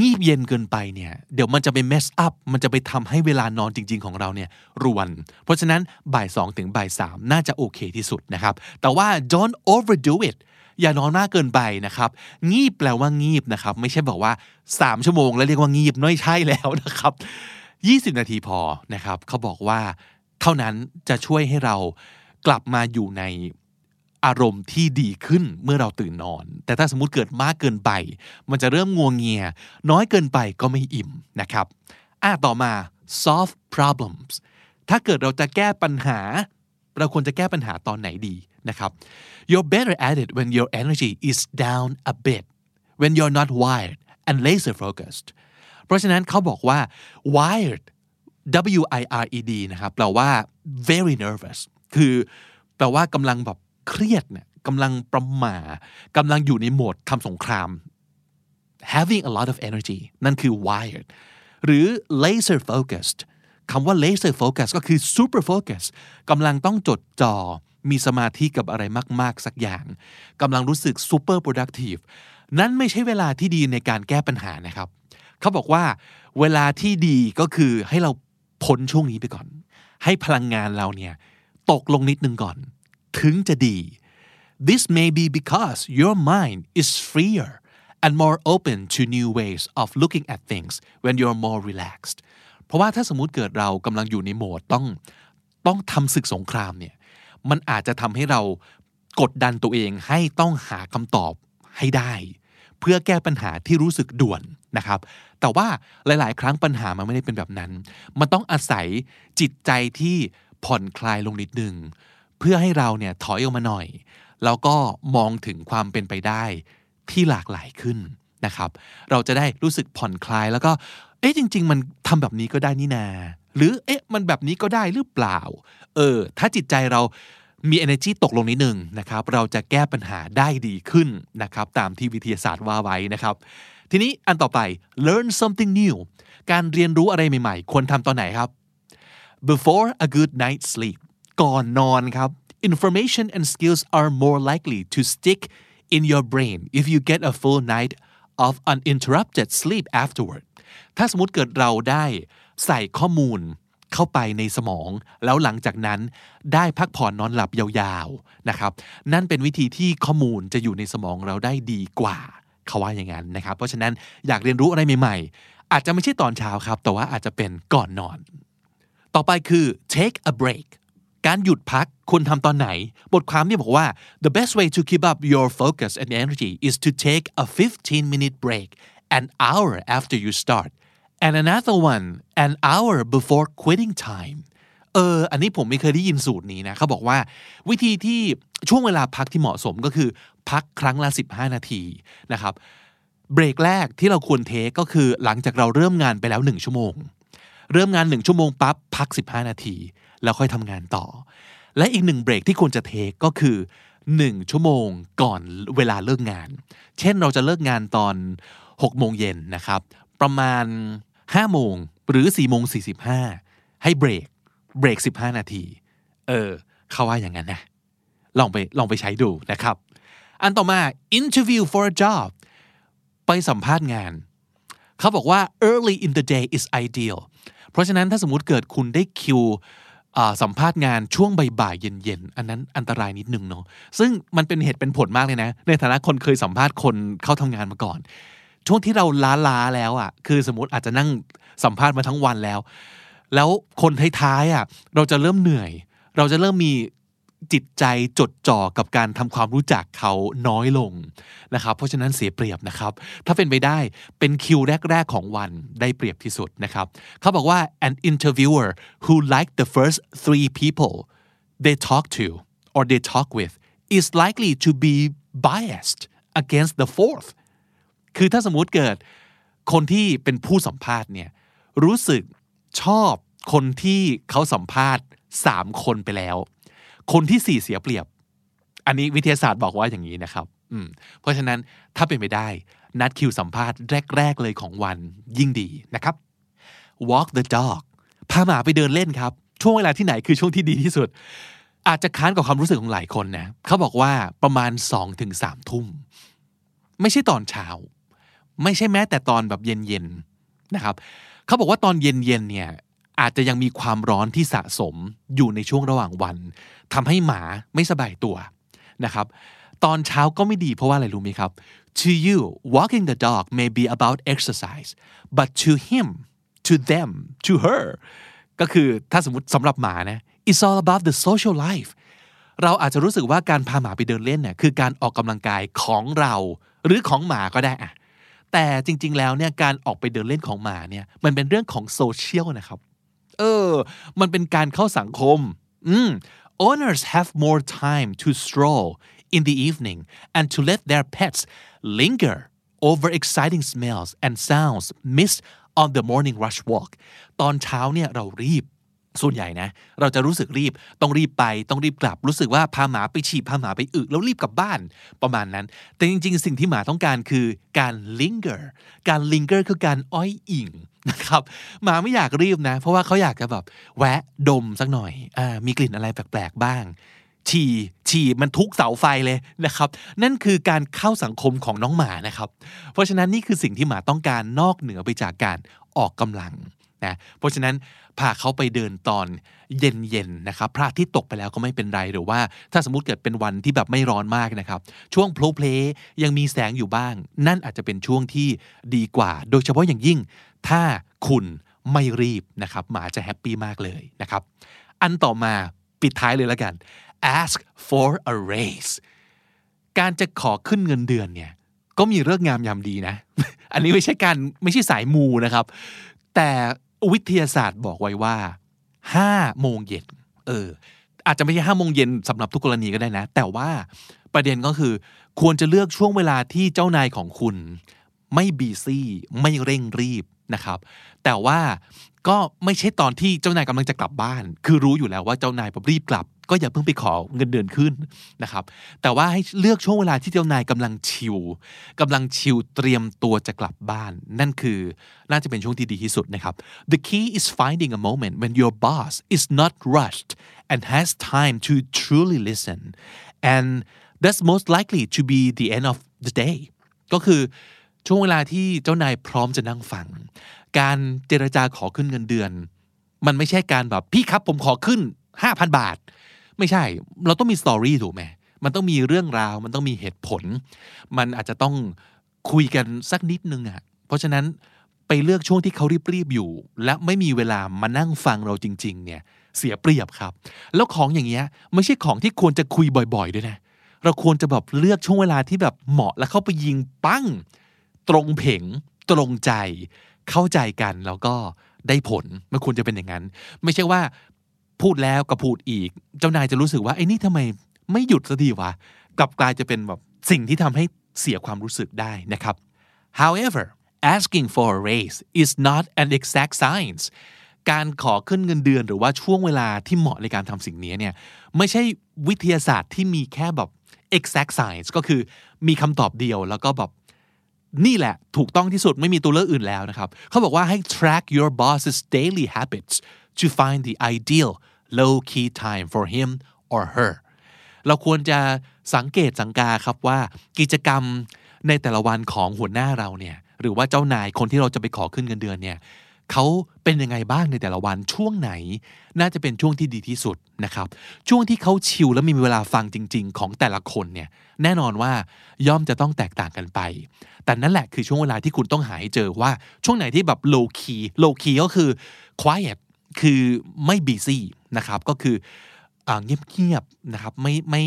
[0.00, 4.48] งีบเย็นเกินไปเนี่ยเดี๋ยวมันจะไปเมสอัพมันจะไปทำให้เวลานอนจริง ๆ ของเราเนี่ย
[4.82, 5.08] รวน
[5.44, 5.80] เพราะฉะนั้น
[6.14, 10.36] บ่ายสองถึงบ่ายสามน่าจะโอเคที่สุดนะครับ แต่ว่า don't overdo it
[10.80, 12.10] อย่านอนมากเกินไปนะครับ
[12.52, 14.32] งีบแปลว่างีบนะครับ ไม่ใช่บอกว่า
[14.68, 17.12] 3 ชั่วโมงแล้วเรียกว่างีบไม่ใช่แล้วนะครับ
[18.12, 18.58] 20 นาทีพอ
[18.94, 19.80] นะครับเขาบอกว่า
[20.40, 20.74] เท่านั้น
[21.08, 21.76] จะช่วยให้เรา
[22.46, 23.22] กลับมาอยู่ใน
[24.24, 27.90] อารมณ์ที่ดีขึ้นเมื่อเราตื่นนอน แต่ถ้าสมมติเกิดมากเกินไป
[28.50, 29.44] มันจะเริ่มงวงเงีย
[29.90, 31.10] น้อยเกินไปก็ไม่อิ่ม
[31.40, 31.66] นะครับ
[32.22, 32.72] อะต่อมา
[33.22, 34.32] solve problems
[34.88, 36.20] ถ้าเกิดเราจะแก้ปัญหา
[36.98, 38.36] เราควรจะแก้ปัญหาตอนไหนดี
[38.68, 38.90] นะครับ
[39.50, 42.44] you're better at it when your energy is down a bit
[43.00, 43.98] when you're not wired
[44.28, 45.26] and laser focused
[45.86, 46.78] เพราะฉะนั้นเขาบอกว่า
[47.36, 47.84] wired
[48.80, 50.28] W I R E D นะครับแปลว่า
[50.90, 51.58] very nervous
[51.94, 52.14] คือ
[52.76, 53.58] แปลว่ากำลังแบบ
[53.88, 55.56] เครียดเนี่ยกำลังประหม่า
[56.16, 57.70] กำลังอยู่ในโหมดทำสงคราม
[58.94, 61.08] having a lot of energy นั่นคือ wired
[61.64, 61.86] หรือ
[62.24, 63.20] laser focused
[63.70, 65.84] คำว่า laser focus ก็คือ super focus
[66.30, 67.36] กำลังต้องจดจ่อ
[67.90, 68.82] มีสมาธิกับอะไร
[69.20, 69.84] มาก ๆ สักอย่าง
[70.42, 72.00] กำลังรู้สึก super productive
[72.58, 74.88] นั่นไม่ใช่เวลาที่ดีในการแก้ปัญหานะครับ
[75.40, 75.84] เขาบอกว่า
[76.40, 78.10] เวลาที่ดีก็คือให้เรา
[78.64, 79.46] พ้นช่วงนี้ไปก่อน
[80.04, 81.14] ให้พลังงานเราเนี่ย
[81.70, 82.56] ตกลงนิดนึงก่อน
[83.18, 83.78] ถึงจะดี
[84.68, 87.50] This may be because your mind is freer
[88.04, 90.72] and more open to new ways of looking at things
[91.04, 92.18] when you're more relaxed
[92.66, 94.84] เพราะว่าถ้าสมมุติเกิดเรากำลังอยู่ในโหมดต้อง
[95.66, 96.94] ต้องทำศึกสงครามเนี่ย
[97.50, 98.40] มันอาจจะทำให้เรา
[99.20, 101.32] กดดันตัวเองให้ต้องหาคำตอบ
[101.78, 102.12] ให้ได้
[102.80, 104.42] เพื่อแก้ปัญหาที่รู้สึกด่วน
[104.76, 105.00] นะครับ
[105.40, 105.66] แต่ว่า
[106.06, 107.70] หลาย ๆ ครั้งปัญหามันไม่ได้เป็นแบบนั้น
[108.18, 108.86] มันต้องอาศัย
[109.40, 110.16] จิตใจที่
[110.64, 111.74] ผ่อนคลายลงนิดนึง
[112.38, 113.86] เพื่อให้เราเนี่ยถอยออกมาหน่อย
[114.44, 114.76] แล้วก็
[115.16, 116.44] มองถึงความเป็นไปได้
[117.10, 117.98] ที่หลากหลายขึ้น
[118.46, 118.70] นะครับ
[119.10, 120.70] เราจะได้รู้สึกผ่อนคลายแล้วก็
[121.20, 121.78] เอ๊ะจริง ๆ มัน
[122.08, 123.06] ทำแบบนี้ก็ได้นี่นา
[123.56, 125.40] หรือเอ๊ะมันแบบนี้ก็ได้หรือเปล่า
[125.96, 127.00] เออ ถ้าจิตใจเรา
[127.70, 131.08] มี energy ตกลงนิดนึงนะครับ เราจะแก้ปัญหาได้ดีขึ้น
[131.42, 133.34] นะครับ ตามที่วิทยาศาสตร์ว่าไว้นะครับ
[133.90, 134.60] ทีนี้อันต่อไป
[135.06, 135.96] learn something new
[136.50, 138.48] การเรียนรู้อะไรใหม่ ๆ ควรทำตอนไหนครับ
[139.50, 140.98] before a good night sleep
[141.42, 142.30] ก่อนนอนครับ
[142.68, 145.40] information and skills are more likely to stick
[145.96, 147.92] in your brain if you get a full night
[148.46, 150.42] of uninterrupted sleep afterward
[150.96, 152.04] ถ้าสมมติเกิดเราได้
[152.66, 153.40] ใส่ข้อมูล
[153.94, 154.90] เข้าไปในสมอง
[155.24, 156.00] แล้วหลังจากนั้น
[156.54, 158.72] ได้พักผ่อนนอนหลับยาวๆนะครับ
[159.12, 162.18] นั่นเป็นวิธีที่ข้อมูลจะอยู่ในสมองเราได้ดีกว่า
[162.66, 163.92] เขาว่าอย่างนั้นนะครับ เพราะฉะนั้น
[164.28, 168.18] อยากเรียนรู้อะไรใหม่ๆ อาจจะไม่ใช่ตอนเช้าครับ แต่ว่าอาจจะเป็นก่อนนอน
[169.14, 170.66] ต่อไปคือ take a break
[171.26, 172.68] การหยุดพักคุณทำตอนไหน
[173.14, 173.86] บทความนี่บอกว่า
[174.24, 178.12] the best way to keep up your focus and energy is to take a 15
[178.12, 178.68] minute break
[179.18, 180.70] an hour after you start
[181.24, 182.06] and another one
[182.44, 184.38] an hour before quitting time
[184.94, 187.18] เออ อันนี้ผมไม่เคยได้ยินสูตรนี้นะเขาบอกว่า
[187.70, 188.20] วิธีที่
[188.68, 190.08] ช่วงเวลาพักที่เหมาะสมก็คือ
[190.50, 191.82] พักครั้งละ 15 นาที
[192.32, 192.54] นะครับ
[193.34, 196.92] เบรกแรกที่เราควรเทคก็คือหลังจากเราเริ่มงานไปแล้ว 1 ชั่วโมง
[197.72, 199.76] เริ่มงาน 1 ชั่วโมงปั๊บพัก 15 นาที
[200.22, 201.04] แล้วค่อยทำงานต่อ
[201.78, 203.56] และอีกหนึ่งเบรกที่ควรจะเทคก็คือ
[204.04, 204.86] 1 ชั่วโมง
[205.22, 205.40] ก่อน
[205.76, 206.48] เวลาเลิกงาน
[206.98, 208.14] เช่นเราจะเลิกงานตอน
[208.58, 209.80] 6โมงเย็นนะครับ
[210.20, 210.64] ประมาณ
[211.12, 211.74] 5โมง
[212.10, 212.62] หรือ4โมง
[213.22, 214.26] 45 ให้เบรก
[214.80, 215.64] เบรก15 นาที
[216.28, 216.50] เออ
[216.92, 217.60] เขาว่าอย่างนั้นนะ
[218.38, 219.76] ลองไปลองไปใช้ดูนะครับ
[220.42, 220.80] อันต่อมา
[221.18, 222.28] interview for a job
[223.26, 224.12] ไปสัมภาษณ์งาน
[224.98, 227.18] เขาบอกว่า early in the day is ideal
[227.70, 229.40] เพราะฉะนั้นถ้าสมมุติเกิดคุณได้คิว
[230.42, 233.64] สัมภาษณ์งานช่วงบ่ายๆเย็นๆ อันนั้นอันตรายนิดนึงเนาะ
[233.98, 237.98] ซึ่งมันเป็นเหตุเป็นผลมากเลยนะ ในฐานะคนเคยสัมภาษณ์คนเข้าทำงานมาก่อน
[238.66, 239.06] ช่วงที่เรา
[239.46, 241.08] ล้าๆแล้วอะ่ะคือสมมติอาจจะนั่ง
[241.64, 242.58] สัมภาษณ์มาทั้งวันแล้ว
[243.34, 243.48] แล้ว
[243.82, 245.70] คนท้ายๆอะเราจะเริ่มเหนื่อย
[246.16, 246.72] เราจะเริ่มมี
[247.52, 247.84] จิตใจ
[248.18, 250.12] จดจ่อกับการทำความรู้จักเขา
[250.48, 250.92] น้อยลง
[251.54, 252.92] นะครับ เพราะฉะนั้นเสียเปรียบนะครับ
[253.26, 253.78] ถ้าเป็นไปได้
[254.18, 256.86] เป็นคิวแรก ๆ ของวันได้เปรียบที่สุดนะครับ
[257.20, 258.68] เขาบอกว่า an interviewer
[259.04, 260.94] who liked the first three people
[261.64, 262.26] they talk to
[262.76, 263.54] or they talk with
[263.98, 264.96] is likely to be
[265.48, 266.02] biased
[266.42, 267.28] against the fourth
[268.16, 268.96] คือถ้าสมมุติเกิด
[269.72, 271.30] คนที่เป็นผู้สัมภาษณ์เนี่ย
[271.84, 272.22] รู้สึก
[272.82, 273.12] ชอบ
[273.52, 275.04] คนที่เขาสัมภาษณ์
[275.46, 276.36] สามคนไปแล้ว
[277.12, 278.06] คนที่สี่เสียเปรียบ
[278.86, 280.86] อันนี้วิทยาศาสตร์บอกว่าอย่างนี้นะครับ อืม
[281.20, 281.58] เพราะฉะนั้น
[281.96, 282.48] ถ้าเป็นไปได้
[283.00, 283.78] นัดคิวสัมภาษณ์
[284.16, 284.98] แรก ๆ เลยของวัน
[285.38, 286.14] ยิ่งดีนะครับ
[287.10, 287.82] walk the dog
[288.30, 291.08] พาหมาไปเดินเล่นครับ ช่วงเวลาที่ไหนคือช่วงที่ดีที่สุด
[291.88, 295.86] อาจจะค้านกับความรู้สึกของหลายคนนะเขาบอกว่าประมาณ2-3ถึงสทุ่ม
[297.00, 297.66] ไม่ใช่ตอนเช้า
[298.62, 300.94] ไม่ใช่แม้แต่ตอนแบบเย็นๆนะครับ
[301.46, 302.68] เขาบอกว่าตอนเย็นๆเนี่ย
[303.20, 304.94] อาจจะยังมีความร้อนที่สะสม
[305.36, 306.36] อยู่ในช่วงระหว่างวัน
[306.94, 307.40] ทำให้หมา
[307.74, 308.36] ไม่สบายตัว
[309.04, 309.26] นะครับ
[309.84, 311.50] ตอนเช้าก็ไม่ดีเพราะว่าอะไรรู้ไหมครับ
[312.00, 312.38] to you
[312.76, 314.90] walking the dog may be about exercise
[315.38, 316.06] but to him
[316.68, 317.10] to them
[317.46, 317.84] to her
[318.60, 321.90] ก็คือถ้าสมมติสำหรับหมานะ it's all about the social life
[322.62, 326.34] เราอาจจะรู้สึกว่าการพาหมาไปเดินเล่นเนี่ยคือการออกกำลังกายของเรา
[326.86, 327.92] หรือของหมาก็ได้อะ
[328.52, 332.80] แต่จริง ๆ แล้วเนี่ยการออกไปเดินเล่นของหมาเนี่ยมันเป็นเรื่องของโซเชียลนะครับ
[333.38, 333.70] เออ
[334.20, 335.38] มันเป็นการเข้าสังคม
[335.88, 336.10] อืม
[336.68, 338.88] owners have more time to stroll
[339.36, 339.98] in the evening
[340.36, 341.40] and to let their pets
[342.00, 342.38] linger
[342.88, 344.86] over exciting smells and sounds
[345.18, 345.40] missed
[345.80, 346.90] on the morning rush walk
[347.40, 348.64] ตอนเช้าเนี่ยเรารีบ
[349.22, 349.68] ส่วนใหญ่นะ
[350.00, 354.80] เราจะรู้สึกรีบต้องรีบไปต้องรีบกลับ รู้สึกว่าพาหมาไปฉี่พาหมาไปอึแล้วรีบกลับบ้าน
[355.22, 357.46] ประมาณนั้น แต่จริง ๆ สิ่งที่หมาต้องการคือ
[357.78, 358.60] การ linger
[359.08, 360.68] การ linger คือการอ้อยอิง
[361.10, 361.42] นะครับ
[361.84, 363.64] หมาไม่อยากรีบนะ เพราะว่าเขาอยากจะแบบ
[363.98, 366.84] แวะดมสักหน่อยอ่ามีกลิ่นอะไรแปลกๆบ้าง
[367.48, 367.72] ฉี่
[368.08, 369.88] ฉี่มันทุกเสาไฟเลยนะครับ
[370.22, 372.48] นั่นคือการเข้าสังคมของน้องหมานะครับ
[372.92, 375.58] เพราะฉะนั้นนี่คือสิ่งที่หมาต้องการนอกเหนือไปจากการ
[375.98, 376.52] ออกกำลัง
[377.04, 377.74] นะเพราะฉะนั้น
[378.18, 379.26] พาเขาไปเดินตอน
[379.78, 382.40] เย็นๆนะครับพระอาทิตย์ตกไปแล้วก็ไม่เป็นไรหรือว่า
[382.72, 384.80] ถ้าสมมติเกิดเป็นวันที่แบบไม่ร้อนมากนะครับ
[385.14, 385.66] ช่วงโพลเพล
[386.22, 387.14] ยังมีแสงอยู่บ้าง
[387.46, 388.48] นั่นอาจจะเป็นช่วงที่
[388.94, 390.18] ดีกว่า โดยเฉพาะอย่างยิ่ง
[390.68, 390.82] ถ้า
[391.28, 391.44] คุณ
[391.92, 394.42] ไม่รีบนะครับหมาจะแฮปปี้มากเลยนะครับ
[395.02, 395.52] อันต่อมา
[396.00, 396.74] ปิดท้ายเลยแล้วกัน
[397.38, 398.92] ask for a raise
[399.98, 401.52] การจะขอขึ้นเงินเดือนเนี่ย
[401.98, 403.14] ก็มีเรื่องงามยามดีนะ
[403.72, 405.64] อันนี้ไม่ใช่การไม่ใช่สายมูนะครับ
[406.34, 406.50] แต่
[407.12, 408.36] วิทยาศาสตร์บอกไว้ว่า
[408.98, 410.06] 5โมงเย็น
[410.46, 410.68] เออ
[411.26, 413.70] อาจจะไม่ใช่5โมงเย็นสำหรับทุกกรณีก็ได้นะ แต่ว่า
[414.34, 414.92] ประเด็นก็คือ
[415.40, 417.56] ควรจะเลือกช่วงเวลาที่เจ้านายของคุณ
[418.34, 419.06] ไม่บีซี่
[419.40, 420.78] ไม่เร่งรีบ นะครับ
[421.24, 421.60] แต่ว่า
[422.28, 427.92] ก็ไม่ใช่ตอนที่เจ้านายกำลังจะกลับบ้าน คือรู้อยู่แล้วว่าเจ้านายรีบกลับ ก็อย่าเพิ่งไปขอเงินเดือนขึ้น
[428.42, 428.64] นะครับ
[429.02, 431.38] แต่ว่าให้เลือกช่วงเวลาที่เจ้านายกำลังชิล
[432.00, 434.80] กำลังชิลเตรียมตัวจะกลับบ้าน นั่นคือ
[435.30, 436.54] น่าจะเป็นช่วงที่ดีที่สุดนะครับ
[436.92, 440.30] The key is finding a moment when your boss is not rushed
[440.70, 442.80] and has time to truly listen
[443.54, 443.66] and
[444.22, 446.56] that's most likely to be the end of the day
[447.12, 447.40] ก็คือ
[448.08, 450.06] ช่วงเวลาที่เจ้านายพร้อมจะนั่งฟัง
[450.78, 452.50] การเจรจาขอขึ้นเงินเดือน
[453.26, 455.00] มันไม่ใช่การแบบพี่ครับผมขอขึ้น
[455.38, 455.96] 5,000 บาท
[456.58, 456.82] ไม่ใช่
[457.26, 458.22] เราต้องมีสตอรี่ถูกไหม
[458.64, 460.42] มันต้องมีเรื่องราว มันต้องมีเหตุผล
[461.16, 461.74] มันอาจจะต้อง
[462.50, 464.44] คุยกันสักนิดนึงอะ่ะ เพราะฉะนั้น
[465.08, 466.50] ไปเลือกช่วงที่เขารีบๆอยู่
[466.84, 469.22] และไม่มีเวลามานั่งฟังเราจริง ๆ เนี่ย
[469.58, 470.32] เสียเปรียบครับ
[470.74, 471.44] แล้วของอย่างเงี้ย
[471.74, 473.56] ไม่ใช่ของที่ควรจะคุยบ่อย ๆ ด้วยนะ
[474.04, 477.24] เราควรจะแบบเลือกช่วงเวลาที่แบบเหมาะแล้วเข้าไปยิงปั้ง
[478.08, 478.62] ตรงเผง
[479.10, 479.52] ตรงใจ
[480.30, 481.34] เข้าใจกันแล้วก็
[481.88, 483.24] ได้ผลมันควรจะเป็นอย่างนั้น
[483.64, 484.00] ไม่ใช่ว่า
[484.82, 487.38] พูดแล้วก็พูดอีก เจ้านายจะรู้สึกว่าไอ้นี่ทำไม
[487.92, 488.70] ไม่หยุดสักทีวะ
[489.18, 490.84] กลับกลายจะเป็นแบบสิ่งที่ทำให้
[491.20, 492.54] เสียความรู้สึกได้นะครับ
[493.20, 493.64] however
[494.14, 497.04] asking for a raise is not an exact science
[497.70, 501.14] การขอขึ้นเงินเดือนหรือว่าช่วงเวลาที่เหมาะในการทำสิ่งนี้เนี่ย
[501.56, 501.82] ไม่ใช่
[502.28, 503.70] วิทยาศาสตร์ที่มีแค่แบบ
[504.18, 505.20] exact science ก็คือ
[505.66, 506.90] มีคำตอบเดียวแล้วก็แบบ
[507.86, 512.94] นี่แหละถูกต้องที่สุดไม่มีตัวเลือกอื่นแล้วนะครับเขาบอกว่าให้ track your boss's daily habits
[513.38, 514.50] to find the ideal
[515.00, 516.28] low key time for him
[516.74, 517.12] or her
[517.86, 518.38] เราควรจะ
[518.94, 520.18] สังเกตสังกาครับว่า
[520.58, 521.02] กิจกรรม
[521.68, 525.78] ในแต่ละวันของหัวหน้าเราเนี่ยหรือว่าเจ้านายคนที่เราจะไปขอขึ้นเงินเดือนเนี่ย
[526.32, 526.44] เขา
[526.84, 528.50] เป็นยังไงบ้างในแต่ละวันช่วงไหน
[529.20, 530.86] น่าจะเป็นช่วงที่ดีที่สุดนะครับ
[531.28, 534.28] ช่วงที่เขาชิลและมีเวลาฟังจริง ๆ ของแต่ละคนเนี่ย
[534.62, 535.12] แน่นอนว่า
[535.68, 536.80] ย่อมจะต้องแตกต่างกันไป
[537.44, 539.50] แต่นั่นแหละคือช่วงเวลาที่คุณต้องหาให้เจอว่า
[539.84, 541.88] ช่วงไหนที่แบบ low key low key ก็คือ
[542.42, 542.78] quiet
[543.20, 543.40] คือ
[543.86, 544.38] ไม่ busy
[544.76, 545.36] นะครับก็คือ
[546.24, 547.84] เงียบๆนะครับไม่ไม่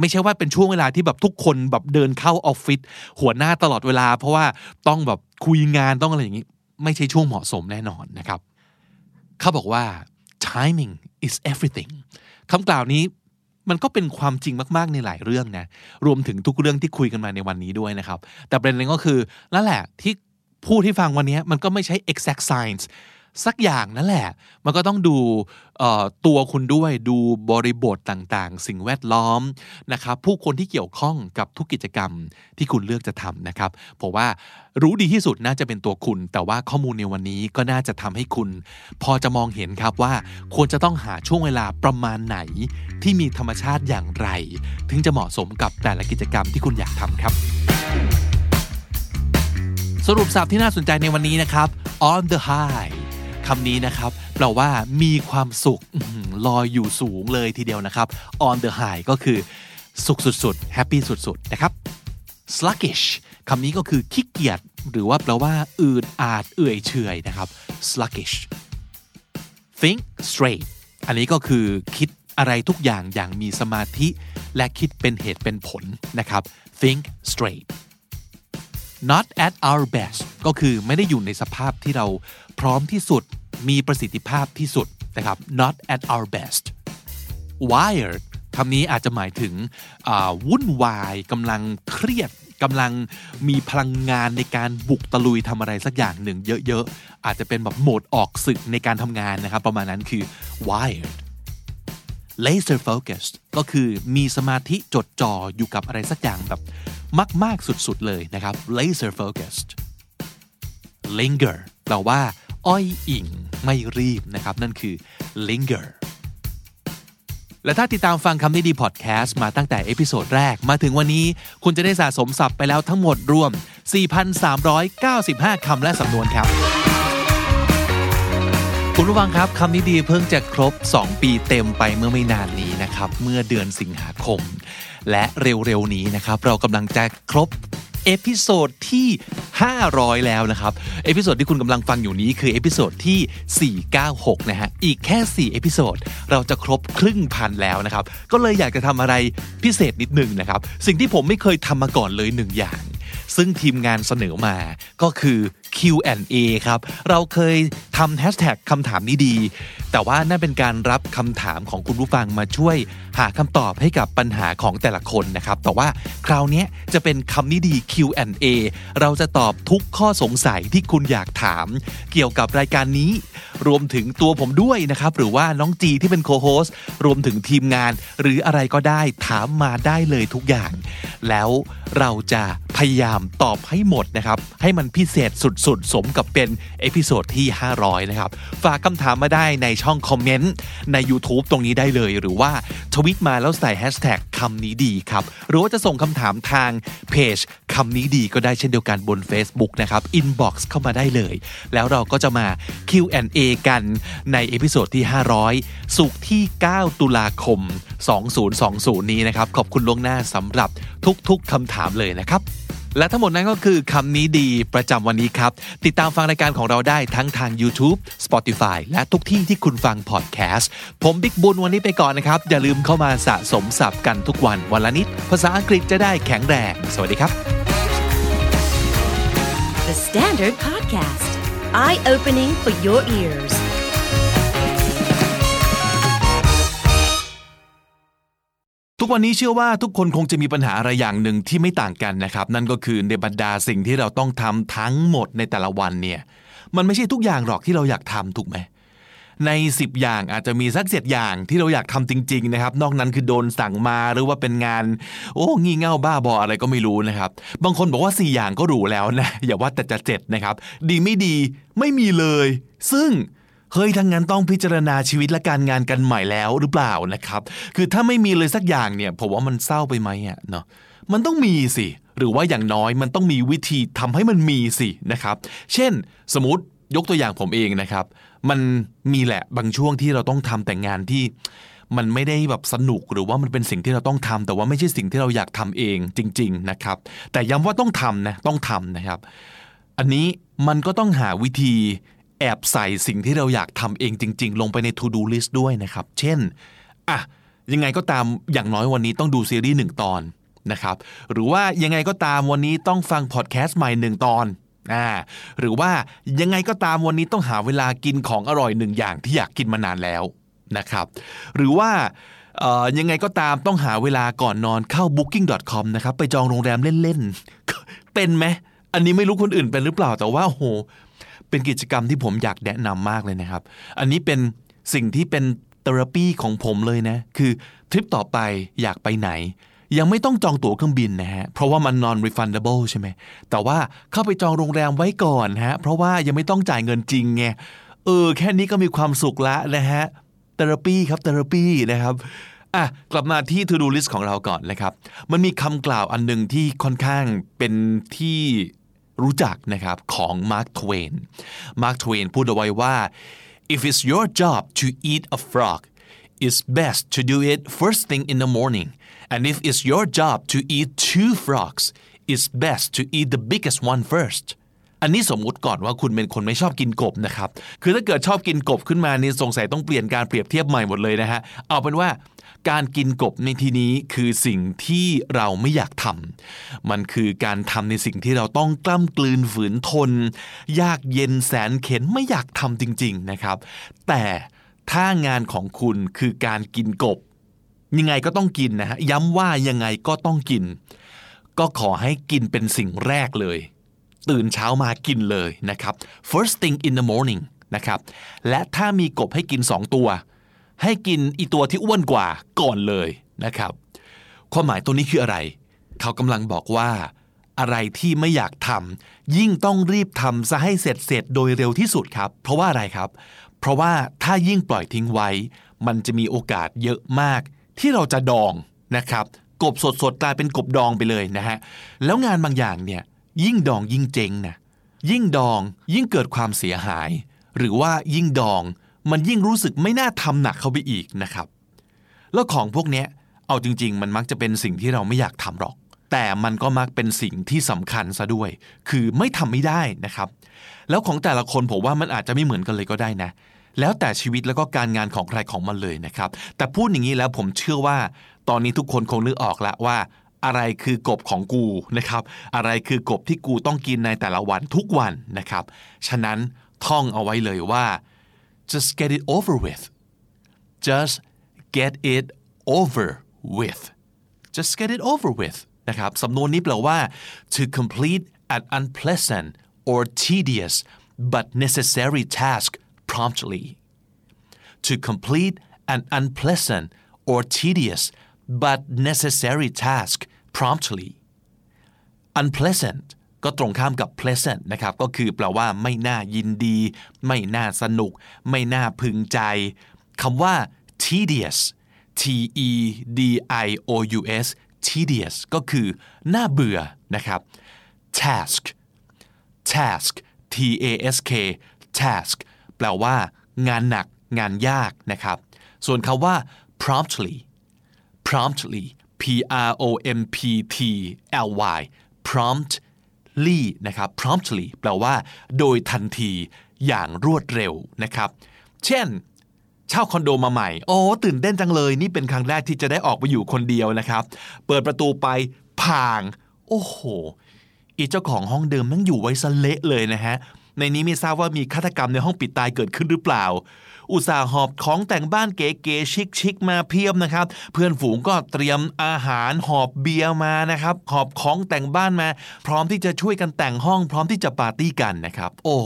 [0.00, 2.80] ไม่ใช่ว่าเป็นช่วงเวลาที่แบบทุกคนแบบเดินเข้าออฟฟิศ
[3.20, 4.44] หัวหน้าตลอดเวลา เพราะว่า
[4.88, 6.46] ต้องแบบคุยงานต้องอะไรอย่างนี้
[6.84, 8.40] ไม่ใช่ช่วงเหมาะสมแน่นอนนะครับ
[9.40, 9.84] เขาบอกว่า
[10.50, 10.92] timing
[11.26, 11.90] is everything
[12.50, 13.02] คำกล่าวนี้
[13.70, 15.66] มันก็เป็นความจริงมาก ๆ ในหลายเรื่องนะ
[16.06, 19.18] รวมถึงทุกเรื่องที่คุยกันมาในวันนี้ด้วยนะครับ แต่ประเด็นก็คือ
[19.54, 20.12] นั่นแหละที่
[20.66, 22.84] พูดที่ฟังวันนี้มันก็ไม่ใช่ exact science
[23.44, 24.28] สักอย่างนั่นแหละ
[24.64, 25.16] มันก็ต้องดู
[26.26, 27.16] ตัวคุณด้วยดู
[27.50, 29.40] บริบทต่างๆ สิ่งแวดล้อม
[29.92, 32.10] นะครับผู้คนที่เกี่ยวข้องกับทุกกิจกรรม
[32.58, 33.70] ที่คุณเลือกจะทำนะครับ
[34.00, 34.26] ผมว่า
[34.82, 38.48] รู้ดีที่สุดน่าจะเป็นตัวคุณ แต่ว่าข้อมูลในวันนี้ก็น่าจะทำให้คุณ
[39.02, 40.12] พอจะมองเห็นครับว่า
[40.54, 42.38] ควรจะต้องหาช่วงเวลาประมาณไหน
[43.02, 44.28] ที่มีธรรมชาติอย่างไร
[44.90, 47.32] ถึงจะเหมาะสมกับแต่ละกิจกรรมที่คุณอยากทำครับ
[50.06, 51.68] สรุปสับที่น่าสนใจในวันนี้นะครับ
[52.10, 52.92] on the high
[53.48, 54.68] คำนี้นะครับแปลว่า
[55.02, 55.82] มีความสุข
[56.46, 58.06] ลอยอยู่สูงเลยทีเดียวนะครับ
[58.48, 59.38] on the high ก็คือ
[60.06, 61.72] สุขสุดๆ happy สุดๆ นะครับ
[62.56, 63.04] sluggish
[63.48, 67.48] คำนี้ก็คือขี้เกียจหรือว่าแปลว่า อืดอาดเอื่อยเฉยนะครับ
[67.90, 68.34] sluggish
[69.80, 69.98] think
[70.30, 70.64] straight
[71.06, 71.64] อันนี้ก็คือ
[71.96, 72.08] คิด
[72.38, 74.08] อะไรทุกอย่างอย่างมีสมาธิ
[74.56, 75.84] และคิดเป็นเหตุเป็นผล
[76.18, 76.42] นะครับ
[76.80, 77.64] think straight
[79.12, 82.06] not at our best ก็คือไม่ได้อยู่ในสภาพที่เรา
[82.60, 83.22] พร้อมที่สุด
[83.68, 86.64] มีประสิทธิภาพที่สุดนะครับ not at our best
[87.70, 88.22] wired
[88.56, 89.54] คำนี้อาจจะหมายถึง
[90.48, 92.30] วุ่นวายกำลังเครียด
[92.62, 92.92] กำลัง
[93.48, 100.22] มีพลังงานในการบุกตะลุยทำอะไรสักอย่างหนึ่งเยอะๆ อาจจะเป็นแบบโหมดออกศึกในการทำงานนะครับ ประมาณนั้นคือ
[100.68, 101.16] wired
[102.46, 106.60] laser focused ก็คือมีสมาธิจดจ่ออยู่กับอะไรสักอย่างแบบ
[107.42, 109.70] มาก ๆ สุด ๆ เลยนะครับ laser focused
[111.18, 112.20] linger แปลว่า
[112.66, 113.26] อ้อยอิ่ง
[113.64, 114.94] ไม่รีบนะครับ นั่นคือ
[115.48, 115.86] linger
[117.64, 121.26] และถ้าติดตามฟังคำนี้ดีพอดแคสต์มาตั้งแต่ episode แรกมาถึงวันนี้
[121.64, 123.50] คุณจะได้สะสมศัพท์ไปแล้วทั้งหมดรวม
[124.78, 126.48] 4,395 คำและสำนวนครับ
[129.00, 134.40] คุณผู้ฟังครับคำนี้ดีเพิ่งจะครบ 2 ปีเต็มไปเมื่อไม่นานนี้นะครับ เมื่อเดือนสิงหาคม
[135.10, 137.48] และเร็วๆนี้นะครับ เรากำลังจะครบ
[138.06, 139.08] episode ที่
[139.66, 140.72] 500 แล้วนะครับ
[141.04, 143.72] episode ที่คุณกำลังฟังอยู่นี้คือ episode ที่
[144.04, 145.96] 496 นะฮะ อีกแค่ 4 episode
[146.30, 149.14] เราจะครบครึ่งพันแล้วนะครับ ก็เลยอยากจะทำอะไร
[149.62, 152.80] พิเศษนิดนึงนะครับ สิ่งที่ผมไม่เคยทำมาก่อนเลยหนึ่งอย่าง
[153.36, 154.56] ซึ่งทีมงานเสนอมา
[155.02, 155.38] ก็คือ
[155.78, 156.34] Q&A
[156.66, 157.56] ครับ เราเคย
[157.98, 159.34] ทำแฮชแท็กคำถามนี้ดี
[159.92, 162.76] แต่ว่านั่นเป็นการรับคำถามของคุณผู้ฟังมาช่วย
[163.18, 165.88] หาคำตอบให้กับปัญหาของแต่ละคนนะครับ แต่ว่า
[166.26, 166.64] คราวนี้
[166.94, 168.46] จะเป็นคำนี้ดี Q&A
[169.00, 171.66] เราจะตอบทุกข้อสงสัยที่คุณอยากถาม
[172.12, 173.10] เกี่ยวกับรายการนี้
[173.66, 176.66] รวมถึงตัวผมด้วยนะครับ หรือว่าน้องจีที่เป็นโคโฮส
[177.04, 180.72] รวมถึงทีมงาน หรืออะไรก็ได้ถามมาได้เลยทุกอย่าง
[181.28, 181.48] แล้ว
[181.98, 182.42] เราจะ
[182.76, 186.48] พยายามตอบให้หมดนะครับ ให้มันพิเศษสุดๆ สมกับเป็น
[186.80, 187.46] episode ที่
[187.78, 188.30] 500 นะครับ
[188.64, 190.52] ฝากคำถามมาได้ในช่องคอมเมนต์
[190.92, 192.52] ใน YouTube ตรงนี้ได้เลย หรือว่า
[192.94, 196.70] ทวีตมาแล้วใส่แฮชแท็กคำนี้ดีครับ หรือว่าจะส่งคำถามทาง
[197.10, 197.38] เพจ
[197.74, 201.34] คำนี้ดีก็ได้เช่นเดียวกันบน Facebook นะครับ inbox เข้ามาได้เลย
[201.74, 202.46] แล้วเราก็จะมา
[202.90, 203.82] Q&A กัน
[204.32, 205.04] ใน episode ที่
[205.50, 207.60] 500 ศุกร์ที่ 9 ตุลาคม
[208.36, 210.70] 2020 นี้นะครับ ขอบคุณล่วงหน้าสำหรับ
[211.28, 212.42] ทุกๆคำถามเลยนะครับ
[212.96, 215.52] และทั้งหมดนั้นก็คือคำนี้ดีประจำวันนี้ครับ
[215.84, 220.70] ติดตามฟังรายการของเราได้ทั้งทาง YouTube Spotify และทุกที่ที่คุณฟังพอดแคสต์
[221.02, 227.30] ผมบิ๊กบุญวันนี้ไปก่อนนะครับ อย่าลืมเข้ามาสะสมศัพท์กันทุกวันวันละนิด ภาษาอังกฤษจะได้แข็งแรง สวัสดีครับ
[229.88, 231.30] The Standard Podcast
[231.84, 233.54] Eye Opening for Your Ears
[239.00, 246.20] ทุกวันนี้เชื่อว่าทุกคนคงจะมีปัญหาอะไรอย่างหนึ่งที่ไม่ต่างกันนะครับ นั่นก็คือในบรรดาสิ่งที่เราต้องทำทั้งหมดในแต่ละวันเนี่ย
[246.76, 248.56] มันไม่ใช่ทุกอย่างหรอกที่เราอยากทำถูกไหม
[249.46, 254.84] ใน 10 อย่างอาจจะมีสักเจ็ดอย่างที่เราอยากทำจริงๆนะครับ นอกนั้นคือโดนสั่งมาหรือว่าเป็นงาน
[255.36, 257.30] โอ้งี่เง่าบ้าบออะไรก็ไม่รู้นะครับ
[257.64, 260.54] บางคนบอกว่า 4 อย่างก็รู้แล้วนะอย่าว่าแต่จะเจ็ดนะครับ
[260.88, 261.34] ดีไม่ดี
[261.78, 262.46] ไม่มีเลย
[262.92, 263.10] ซึ่ง
[263.72, 267.42] เฮ้ยทั้งนั้นต้องพิจารณาชีวิตและการงานกันใหม่แล้วหรือเปล่านะครับ
[267.76, 270.64] คือถ้าไม่มีเลยสักอย่างเนี่ยผมว่ามันเศร้าไปไหมอะเนาะ
[271.12, 271.86] มันต้องมีสิ
[272.18, 275.36] หรือว่าอย่างน้อยมันต้องมีวิธีทำให้มันมีสินะครับ
[275.74, 275.92] เช่น
[276.34, 276.62] สมมติ
[276.96, 278.04] ยกตัวอย่างผมเองนะครับ
[278.48, 278.60] มัน
[279.12, 281.22] มีแหละบางช่วงที่เราต้องทำแต่งานที่
[281.96, 286.96] มันไม่ได้แบบสนุกหรือว่ามันเป็นสิ่งที่เราต้องทำแต่ว่าไม่ใช่สิ่งที่เราอยากทำเองจริง ๆนะครับ
[287.32, 289.18] แต่ย้ำว่าต้องทำนะต้องทำนะครับ
[289.98, 290.26] อันนี้
[290.68, 291.74] มันก็ต้องหาวิธี
[292.38, 296.38] แอบใส่สิ่งที่เราอยากทำเองจริง ๆ ลงไปใน to do list ด้วยนะครับ เช่น
[297.08, 297.18] อะ
[297.72, 300.20] ยังไงก็ตามอย่างน้อยวันนี้ต้องดูซีรีส์หนึ่งตอน
[300.72, 300.96] นะครับ
[301.32, 304.46] หรือว่ายังไงก็ตามวันนี้ต้องฟังพอดแคสต์ใหม่หนึ่งตอน
[304.92, 305.06] อ่า
[305.58, 305.90] หรือว่า
[306.40, 310.22] ยังไงก็ตามวันนี้ต้องหาเวลากินของอร่อยหนึ่งอย่างที่อยากกินมานานแล้ว
[310.76, 311.06] นะครับ
[311.56, 311.90] หรือว่า
[312.98, 317.20] ยังไงก็ตามต้องหาเวลาก่อนนอนเข้า booking.com นะครับ ไปจองโรงแรมเล่น
[317.66, 318.44] ๆ เป็นไหม
[318.94, 320.62] อันนี้ไม่รู้คนอื่นเป็นหรือเปล่าแต่ว่าโห
[321.50, 323.62] เป็นกิจกรรมที่ผมอยากแนะนำมากเลยนะครับ
[323.98, 324.38] อันนี้เป็น
[324.94, 325.44] สิ่งที่เป็น
[325.82, 327.50] เทอราปีของผมเลยนะ คือ
[327.90, 328.38] ทริปต่อไป
[328.82, 329.30] อยากไปไหน
[329.98, 333.08] ยังไม่ต้องจองตั๋วเครื่องบินนะฮะ เพราะว่ามัน non refundable ใช่ไหม
[333.50, 333.78] แต่ว่า
[334.12, 337.44] เข้าไปจองโรงแรมไว้ก่อนฮะ เพราะว่ายังไม่ต้องจ่ายเงินจริงไง
[338.04, 340.04] เออ แค่นี้ก็มีความสุขละนะฮะ
[340.54, 342.14] therapy ครับ therapy นะครับ
[342.74, 344.92] อะกลับมาที่ to do list ของเราก่อนนะครับ
[345.30, 347.24] มันมีคำกล่าวอันหนึ่งที่ค่อนข้าง
[347.58, 347.72] เป็น
[348.16, 348.40] ที่
[349.22, 351.12] รู้จักนะครับของมาร์คทเวน
[351.82, 352.96] มาร์คทเวนพูดเอาไว้ว่า
[353.74, 355.80] if it's your job to eat a frog
[356.44, 358.88] it's best to do it first thing in the morning
[359.32, 361.84] and if it's your job to eat two frogs
[362.32, 364.46] it's best to eat the biggest one first
[365.02, 367.48] อันนี้สมมุติก่อนว่าคุณเป็นคนไม่ชอบกินกบนะครับ
[367.82, 372.08] คือถ้าเกิดชอบกินกบขึ้นมานี่สงสัยต้องเปลี่ยนการเปรียบเทียบใหม่หมดเลยนะฮะ เอาเป็นว่า
[372.68, 380.10] การกินกบในที่นี้คือสิ่งที่เราไม่อยากทำมันคือการทำในสิ่งที่เราต้องกล้ำกลืนฝืนทน
[380.80, 383.56] ยากเย็นแสนเข็นไม่อยากทำจริง ๆนะครับ
[384.08, 384.24] แต่
[384.90, 387.18] ถ้างานของคุณคือการกินกบ
[387.98, 390.64] ยังไงก็ต้องกินนะฮะย้ำว่ายังไงก็ต้องกิน
[391.58, 393.58] ก็ขอให้กินเป็นสิ่งแรกเลย
[394.30, 395.94] ตื่นเช้ามากินเลยนะครับ
[396.30, 397.42] first thing in the morning
[397.74, 398.00] นะครับ
[398.48, 400.08] และถ้ามีกบให้กิน 2 ตัว
[400.82, 402.26] ให้กินอีตัวที่อ้วนกว่า
[402.60, 403.08] ก่อนเลย
[403.44, 403.72] นะครับ
[404.52, 405.36] ความหมายตัวนี้คืออะไร
[406.00, 406.90] เขากำลังบอกว่า
[407.58, 413.10] อะไรที่ไม่อยากทำยิ่งต้องรีบทำซะให้เสร็จเสร็จโดยเร็วที่สุดครับ เพราะว่าอะไรครับ
[413.58, 415.28] เพราะว่าถ้ายิ่งปล่อยทิ้งไว้
[415.86, 417.40] มันจะมีโอกาสเยอะมาก
[417.78, 418.52] ที่เราจะดอง
[418.96, 419.24] นะครับ
[419.62, 421.56] กบสดๆกลายเป็นกบดองไปเลยนะฮะ
[422.04, 423.02] แล้วงานบางอย่างเนี่ย
[423.44, 424.56] ยิ่งดองยิ่งเจ๊งนะ
[425.10, 425.60] ยิ่งดอง
[425.94, 427.10] ยิ่งเกิดความเสียหาย
[427.56, 428.62] หรือว่ายิ่งดอง
[429.10, 431.46] มันยิ่งรู้สึกไม่น่าทำหนักเข้าไปอีกนะครับ
[432.34, 433.06] แล้วของพวกเนี้ย
[433.46, 435.74] เอาจริง ๆ มันมักจะเป็นสิ่งที่เราไม่อยากทำหรอก
[436.12, 438.50] แต่มันก็มักเป็นสิ่งที่สำคัญซะด้วย
[438.88, 440.28] คือไม่ทำไม่ได้นะครับ
[440.90, 443.30] แล้วของแต่ละคนผมว่ามันอาจจะไม่เหมือนกันเลยก็ได้นะ
[443.80, 447.98] แล้วแต่ชีวิตแล้วก็การงานของใครของมันเลยนะครับ แต่พูดอย่างนี้แล้วผมเชื่อว่า
[448.48, 449.96] ตอนนี้ทุกคนคงนึกออกแล้วว่า
[450.44, 451.64] อะไรคือกบของกู
[451.98, 452.22] นะครับ
[452.56, 455.64] อะไรคือกบที่กูต้องกินในแต่ละวันทุกวันนะครับ
[456.08, 456.38] ฉะนั้น
[456.86, 457.84] ท่องเอาไว้เลยว่า
[458.71, 459.83] just get it over with
[460.87, 461.13] just
[461.77, 462.27] get it
[462.79, 463.07] over
[463.59, 463.81] with
[464.55, 465.57] just get it over with
[465.89, 466.99] นะครับสำนวนนี้แปลว่า
[467.55, 468.23] to complete
[468.55, 469.49] an unpleasant
[469.91, 470.75] or tedious
[471.33, 472.71] but necessary task
[473.11, 473.65] promptly
[474.87, 475.55] to complete
[475.93, 476.87] an unpleasant
[477.31, 478.03] or tedious
[478.63, 478.79] but
[479.11, 480.19] necessary task
[480.57, 481.09] promptly
[482.41, 483.07] unpleasant
[483.44, 486.78] ก็ตรงข้ามกับ pleasant นะครับก็คือแปลว่าไม่น่ายินดี
[487.26, 488.12] ไม่น่าสนุก
[488.50, 489.38] ไม่น่าพึงใจ
[490.22, 490.54] คำว่า
[491.04, 491.58] tedious
[492.20, 492.22] t
[492.68, 492.70] e
[493.18, 493.20] d
[493.66, 494.46] i o u s
[494.86, 495.86] tedious ก็คือ
[496.34, 496.78] น่าเบื่อ
[497.14, 497.40] นะครับ
[498.20, 498.62] task
[499.72, 500.14] task
[500.54, 501.32] t a s k
[502.00, 502.36] task
[502.76, 503.16] แปลว่า
[503.68, 504.06] งานหนัก
[504.38, 505.38] งานยากนะครับ
[505.86, 506.34] ส่วนคำว่า
[506.82, 507.36] promptly
[508.28, 508.84] promptly
[509.20, 509.24] p
[509.68, 510.36] r o m p
[510.74, 510.76] t
[511.46, 511.48] l
[511.78, 511.80] y
[513.38, 515.14] promptly นะครับ promptly แปลว่า
[515.58, 516.32] โดยทันที
[516.86, 517.72] อย่างรวดเร็ว
[518.02, 518.28] นะครับ
[518.84, 519.06] เช่น
[519.88, 524.22] เช่าคอนโดมาใหม่ โอ้ตื่นเต้นจังเลย นี่เป็นครั้งแรกที่จะได้ออกไปอยู่คนเดียวนะครับ
[524.66, 525.26] เปิดประตูไป
[525.82, 526.20] พาง
[526.68, 526.96] โอ้โห
[527.96, 530.36] อีเจ้าของห้องเดิมนั่งอยู่ไว้ซะเละเลยนะฮะ
[530.78, 533.44] ในนี้ไม่ทราบว่ามีฆาตกรรมในห้องปิดตายเกิดขึ้นหรือเปล่า
[534.12, 542.28] อุตส่าห์หอบของแต่งบ้านเก๋ๆชิคๆมาเพียบนะครับ เพื่อนฝูงก็เตรียมอาหารหอบเบียร์มานะครับ หอบของแต่งบ้านมา
[542.66, 545.78] พร้อมที่จะช่วยกันแต่งห้องพร้อมที่จะปาร์ตี้กันนะครับ โอ้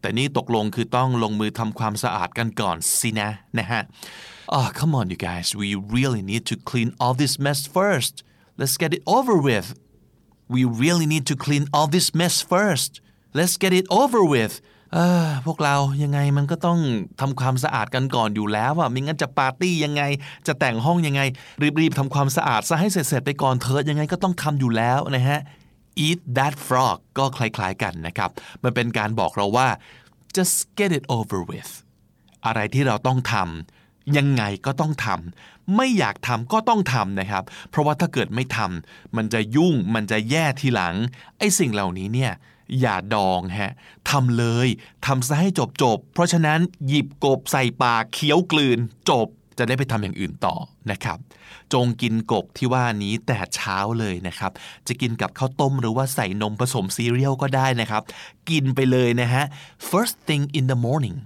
[0.00, 3.82] แต่นี่ตกลงคือต้องลงมือทำความสะอาดกันก่อนสินะนะฮะ
[4.54, 8.14] Oh come on you guys we really need to clean all this mess first
[8.60, 9.68] let's get it over with
[10.54, 12.92] we really need to clean all this mess first
[13.38, 14.54] let's get it over with
[15.46, 16.78] พวกเรายังไงมันก็ต้อง
[17.20, 20.02] ทำความสะอาดกันก่อนอยู่แล้วอะไม่งั้นจะปาร์ตี้ยังไง
[20.46, 21.22] จะแต่งห้องยังไง
[21.80, 25.40] รีบๆทำความสะอาดซะให้เสร็จๆไปก่อนเถิดยังไงก็ต้องทำอยู่แล้วนะฮะ
[26.06, 28.30] eat that frog ก็คล้ายๆกันนะครับ
[28.64, 29.68] มันเป็นการบอกเราว่า
[30.36, 31.72] just get it over with
[32.46, 40.94] อะไรที่เราต้องทำยังไงก็ต้องทำไม่อยากทำก็ต้องทำนะครับ เพราะว่าถ้าเกิดไม่ทำมันจะยุ่งมันจะแย่ทีหลัง
[41.38, 42.32] ไอ้สิ่งเหล่านี้เนี่ย
[42.80, 43.72] อย่าดองฮะ
[44.10, 44.68] ทำเลย
[45.06, 48.78] ทำซะให้จบจบเพราะฉะนั้นหยิบกบใส่ปากเคี้ยวกลืน
[49.10, 49.26] จบ
[49.58, 50.54] จะได้ไปทำอย่างอื่นต่อ
[50.90, 51.18] นะครับ
[51.72, 54.52] จงกินกบที่ว่านี้แต่เช้าเลยนะครับ
[54.86, 58.02] จะกินกับข้าวต้มหรือว่าใส่นมผสมซีเรียลก็ได้นะครับ
[58.50, 59.44] กินไปเลยนะฮะ
[59.90, 61.16] first thing in the morning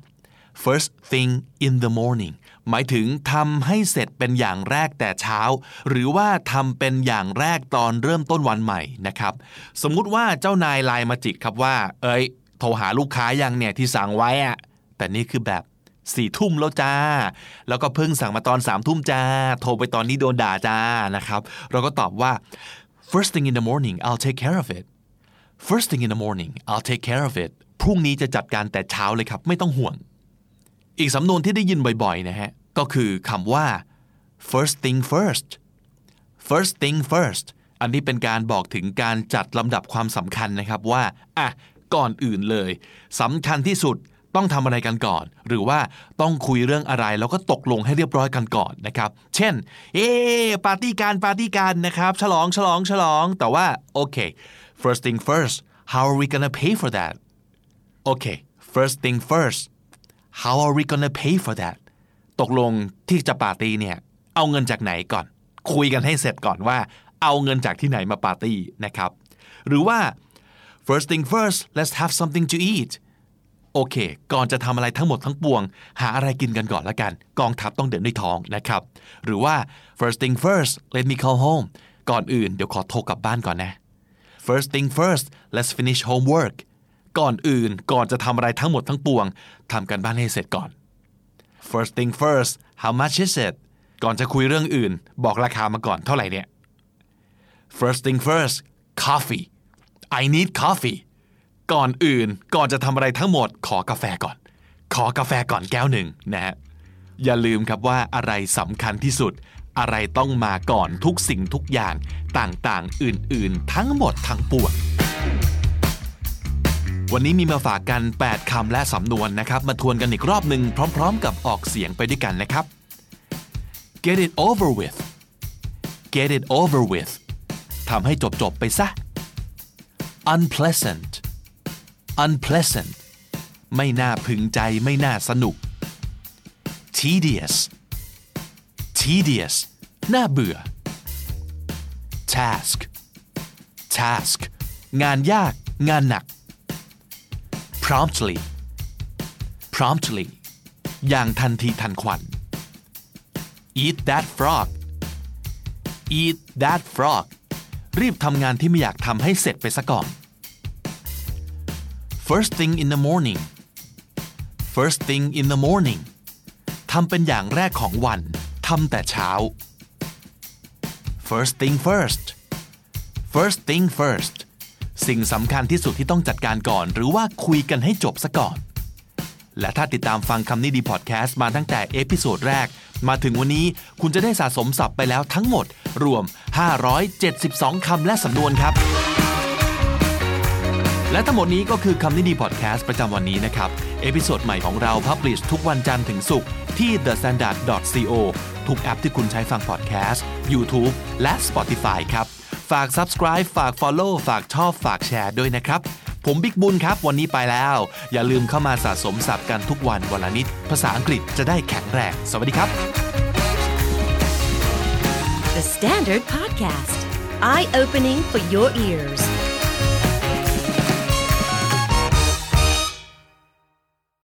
[0.65, 1.31] first thing
[1.67, 2.35] in the morning
[2.71, 5.41] หมายถึงทำให้เสร็จเป็นอย่างแรกแต่เช้า
[5.89, 9.35] หรือว่าทำเป็นอย่างแรกตอนเริ่มต้นวันใหม่นะครับ
[9.83, 12.25] สมมุติว่าเจ้านายไลน์มาจิกครับว่า เอ้ย
[12.59, 14.57] โทรหาลูกค้ายังเนี่ยที่สั่งไว้อะ
[14.97, 15.63] แต่นี่คือแบบ
[16.15, 16.95] สี่ทุ่มแล้วจ้า
[17.69, 19.23] แล้วก็เพิ่งสั่งมาตอนสามทุ่มจ้า
[19.61, 20.79] โทรไปตอนนี้โดนด่าจ้า
[21.17, 22.33] นะครับ เราก็ตอบว่า
[23.11, 24.85] first thing in the morning I'll take care of it
[25.69, 27.51] first thing in the morning I'll take care of it
[27.83, 29.95] พรุ่งนี้จะจัดการแต่เช้าเลยครับ ไม่ต้องห่วง
[30.99, 33.67] อีกสำนวนที่ได้ยินบ่อยๆนะฮะก็คือคำว่า
[34.51, 35.49] first thing first
[36.49, 37.47] first thing first
[37.81, 41.03] อันนี้เป็นการบอกถึงการจัดลำดับความสำคัญนะครับว่า
[41.39, 41.49] อะ
[41.95, 42.71] ก่อนอื่นเลย
[43.21, 43.97] สำคัญที่สุด
[44.35, 45.79] ต้องทำอะไรกันก่อน หรือว่า
[46.21, 49.55] ต้องคุยเรื่องอะไรแล้วก็ตกลงให้เรียบร้อยกันก่อนนะครับ เช่น
[49.95, 50.09] เอ๊
[50.65, 54.17] ปาร์ตี้กันปาร์ตี้กันนะครับ ฉลองฉลองฉลอง แต่ว่าโอเค
[54.83, 55.57] first things first
[55.93, 57.15] how are we gonna pay for that
[58.11, 58.37] okay
[58.75, 59.63] first things first
[60.43, 61.77] how are we gonna pay for that
[62.41, 62.73] ตกลง
[63.09, 63.97] ที่จะปาร์ตี้เนี่ย
[64.35, 65.25] เอาเงินจากไหนก่อน
[65.73, 66.79] คุยกันให้เสร็จก่อนว่า
[67.23, 69.11] เอาเงินจากที่ไหนมาปาร์ตี้นะครับ
[69.69, 69.99] หรือว่า
[70.89, 72.93] first things first let's have something to eat
[73.75, 73.97] โอเค
[74.33, 75.63] ก่อนจะทำอะไรทั้งหมดทั้งปวง
[76.01, 78.83] หาอะไรกินกันก่อนละกัน กองทัพต้องเดินด้วยท้องนะครับ
[79.25, 79.57] หรือว่า
[80.01, 81.67] first thing first let me call home
[82.11, 83.73] ก่อนอื่นเดี๋ยวขอโทรกลับบ้านก่อนนะ
[84.47, 86.57] first thing first let's finish homework
[87.19, 89.27] ก่อนอื่นก่อนจะทำอะไรทั้งหมดทั้งปวง
[89.73, 90.69] ทำกันบ้านให้เสร็จก่อน
[91.71, 92.53] first thing first
[92.83, 93.55] how much is it
[94.05, 94.93] ก่อนจะคุยเรื่องอื่น
[95.25, 96.47] บอกราคามาก่อนเท่าไหร่เนี่ย
[97.79, 98.57] first thing first
[99.05, 99.45] coffee
[100.21, 100.99] I need coffee
[101.73, 104.37] ก่อนอื่นก่อนจะทำอะไรทั้งหมด ขอกาแฟก่อน
[104.95, 106.55] ขอกาแฟก่อนแก้วหนึ่งนะฮะ
[107.25, 109.33] อย่าลืมครับว่าอะไรสำคัญที่สุด
[109.79, 111.95] อะไรต้องมาก่อนทุกสิ่งทุกอย่าง
[112.39, 114.73] ต่างๆ อื่นๆ ทั้งหมดทั้งปวง
[117.13, 120.63] วันนี้มีมาฝากกัน 8 คำและสำนวนนะครับ มาทวนกันอีกรอบหนึ่ง
[120.97, 122.65] พร้อม ๆ กับออกเสียงไปด้วยกันนะครับ
[124.07, 124.99] get it over with
[126.17, 127.13] get it over with
[127.91, 128.89] ทำให้จบ ๆ ไปซะ
[130.35, 131.13] unpleasant
[132.25, 132.93] unpleasant
[133.77, 135.55] ไม่น่าพึงใจไม่น่าสนุก
[136.99, 137.55] tedious
[139.01, 139.57] tedious
[140.15, 140.57] น่าเบื่อ
[142.35, 142.79] task
[143.97, 144.41] task
[145.03, 145.53] งานยาก
[145.89, 146.25] งานหนัก
[147.89, 148.37] promptly
[149.77, 150.27] promptly
[151.09, 152.21] อย่างทันทีทันควัน
[153.85, 154.69] eat that frog
[156.21, 157.27] eat that frog
[158.01, 160.07] รีบทำงานที่ไม่อยากทำให้เสร็จไปซะก่อน
[162.29, 163.41] first thing in the morning
[164.77, 166.01] first thing in the morning
[166.93, 168.21] ทำเป็นอย่างแรกของวัน
[168.69, 169.31] ทำแต่เช้า
[171.29, 172.25] first thing first
[173.35, 174.37] first thing first
[175.07, 178.57] สิ่งสำคัญที่สุดที่ต้องจัดการก่อน หรือว่าคุยกันให้จบซะก่อน
[179.61, 182.67] และถ้าติดตามฟังคำนี้ดีพอดแคสต์มาตั้งแต่ episode แรก
[183.09, 183.67] มาถึงวันนี้
[184.01, 185.67] คุณจะได้สะสมศัพท์ไปแล้วทั้งหมด
[186.05, 186.25] รวม
[187.05, 188.73] 572 คำและสำนวนครับ
[191.13, 193.71] และทั้งหมดนี้ก็คือคำนี้ดีพอดแคสต์ประจำวันนี้นะครับ
[194.03, 198.13] episode ใหม่ของเรา publish ทุกวันจันทร์ถึงศุกร์ที่ thestandard.co
[198.69, 200.93] ทุกแอปที่คุณใช้ฟังพอดแคสต์ YouTube
[201.23, 202.34] และ Spotify ครับ
[202.71, 205.81] ฝาก subscribe ฝาก follow ฝากชอบฝากแชร์ด้วยนะครับ
[206.27, 207.77] ผมบิ๊กบุญครับ วันนี้ไปแล้ว
[208.13, 212.69] อย่าลืมเข้ามาสะสมศัพท์กันทุกวันวันละนิด ภาษาอังกฤษจะได้แข็งแรง สวัสดีครับ
[215.57, 216.99] The Standard Podcast,
[217.41, 219.34] eye opening for your ears.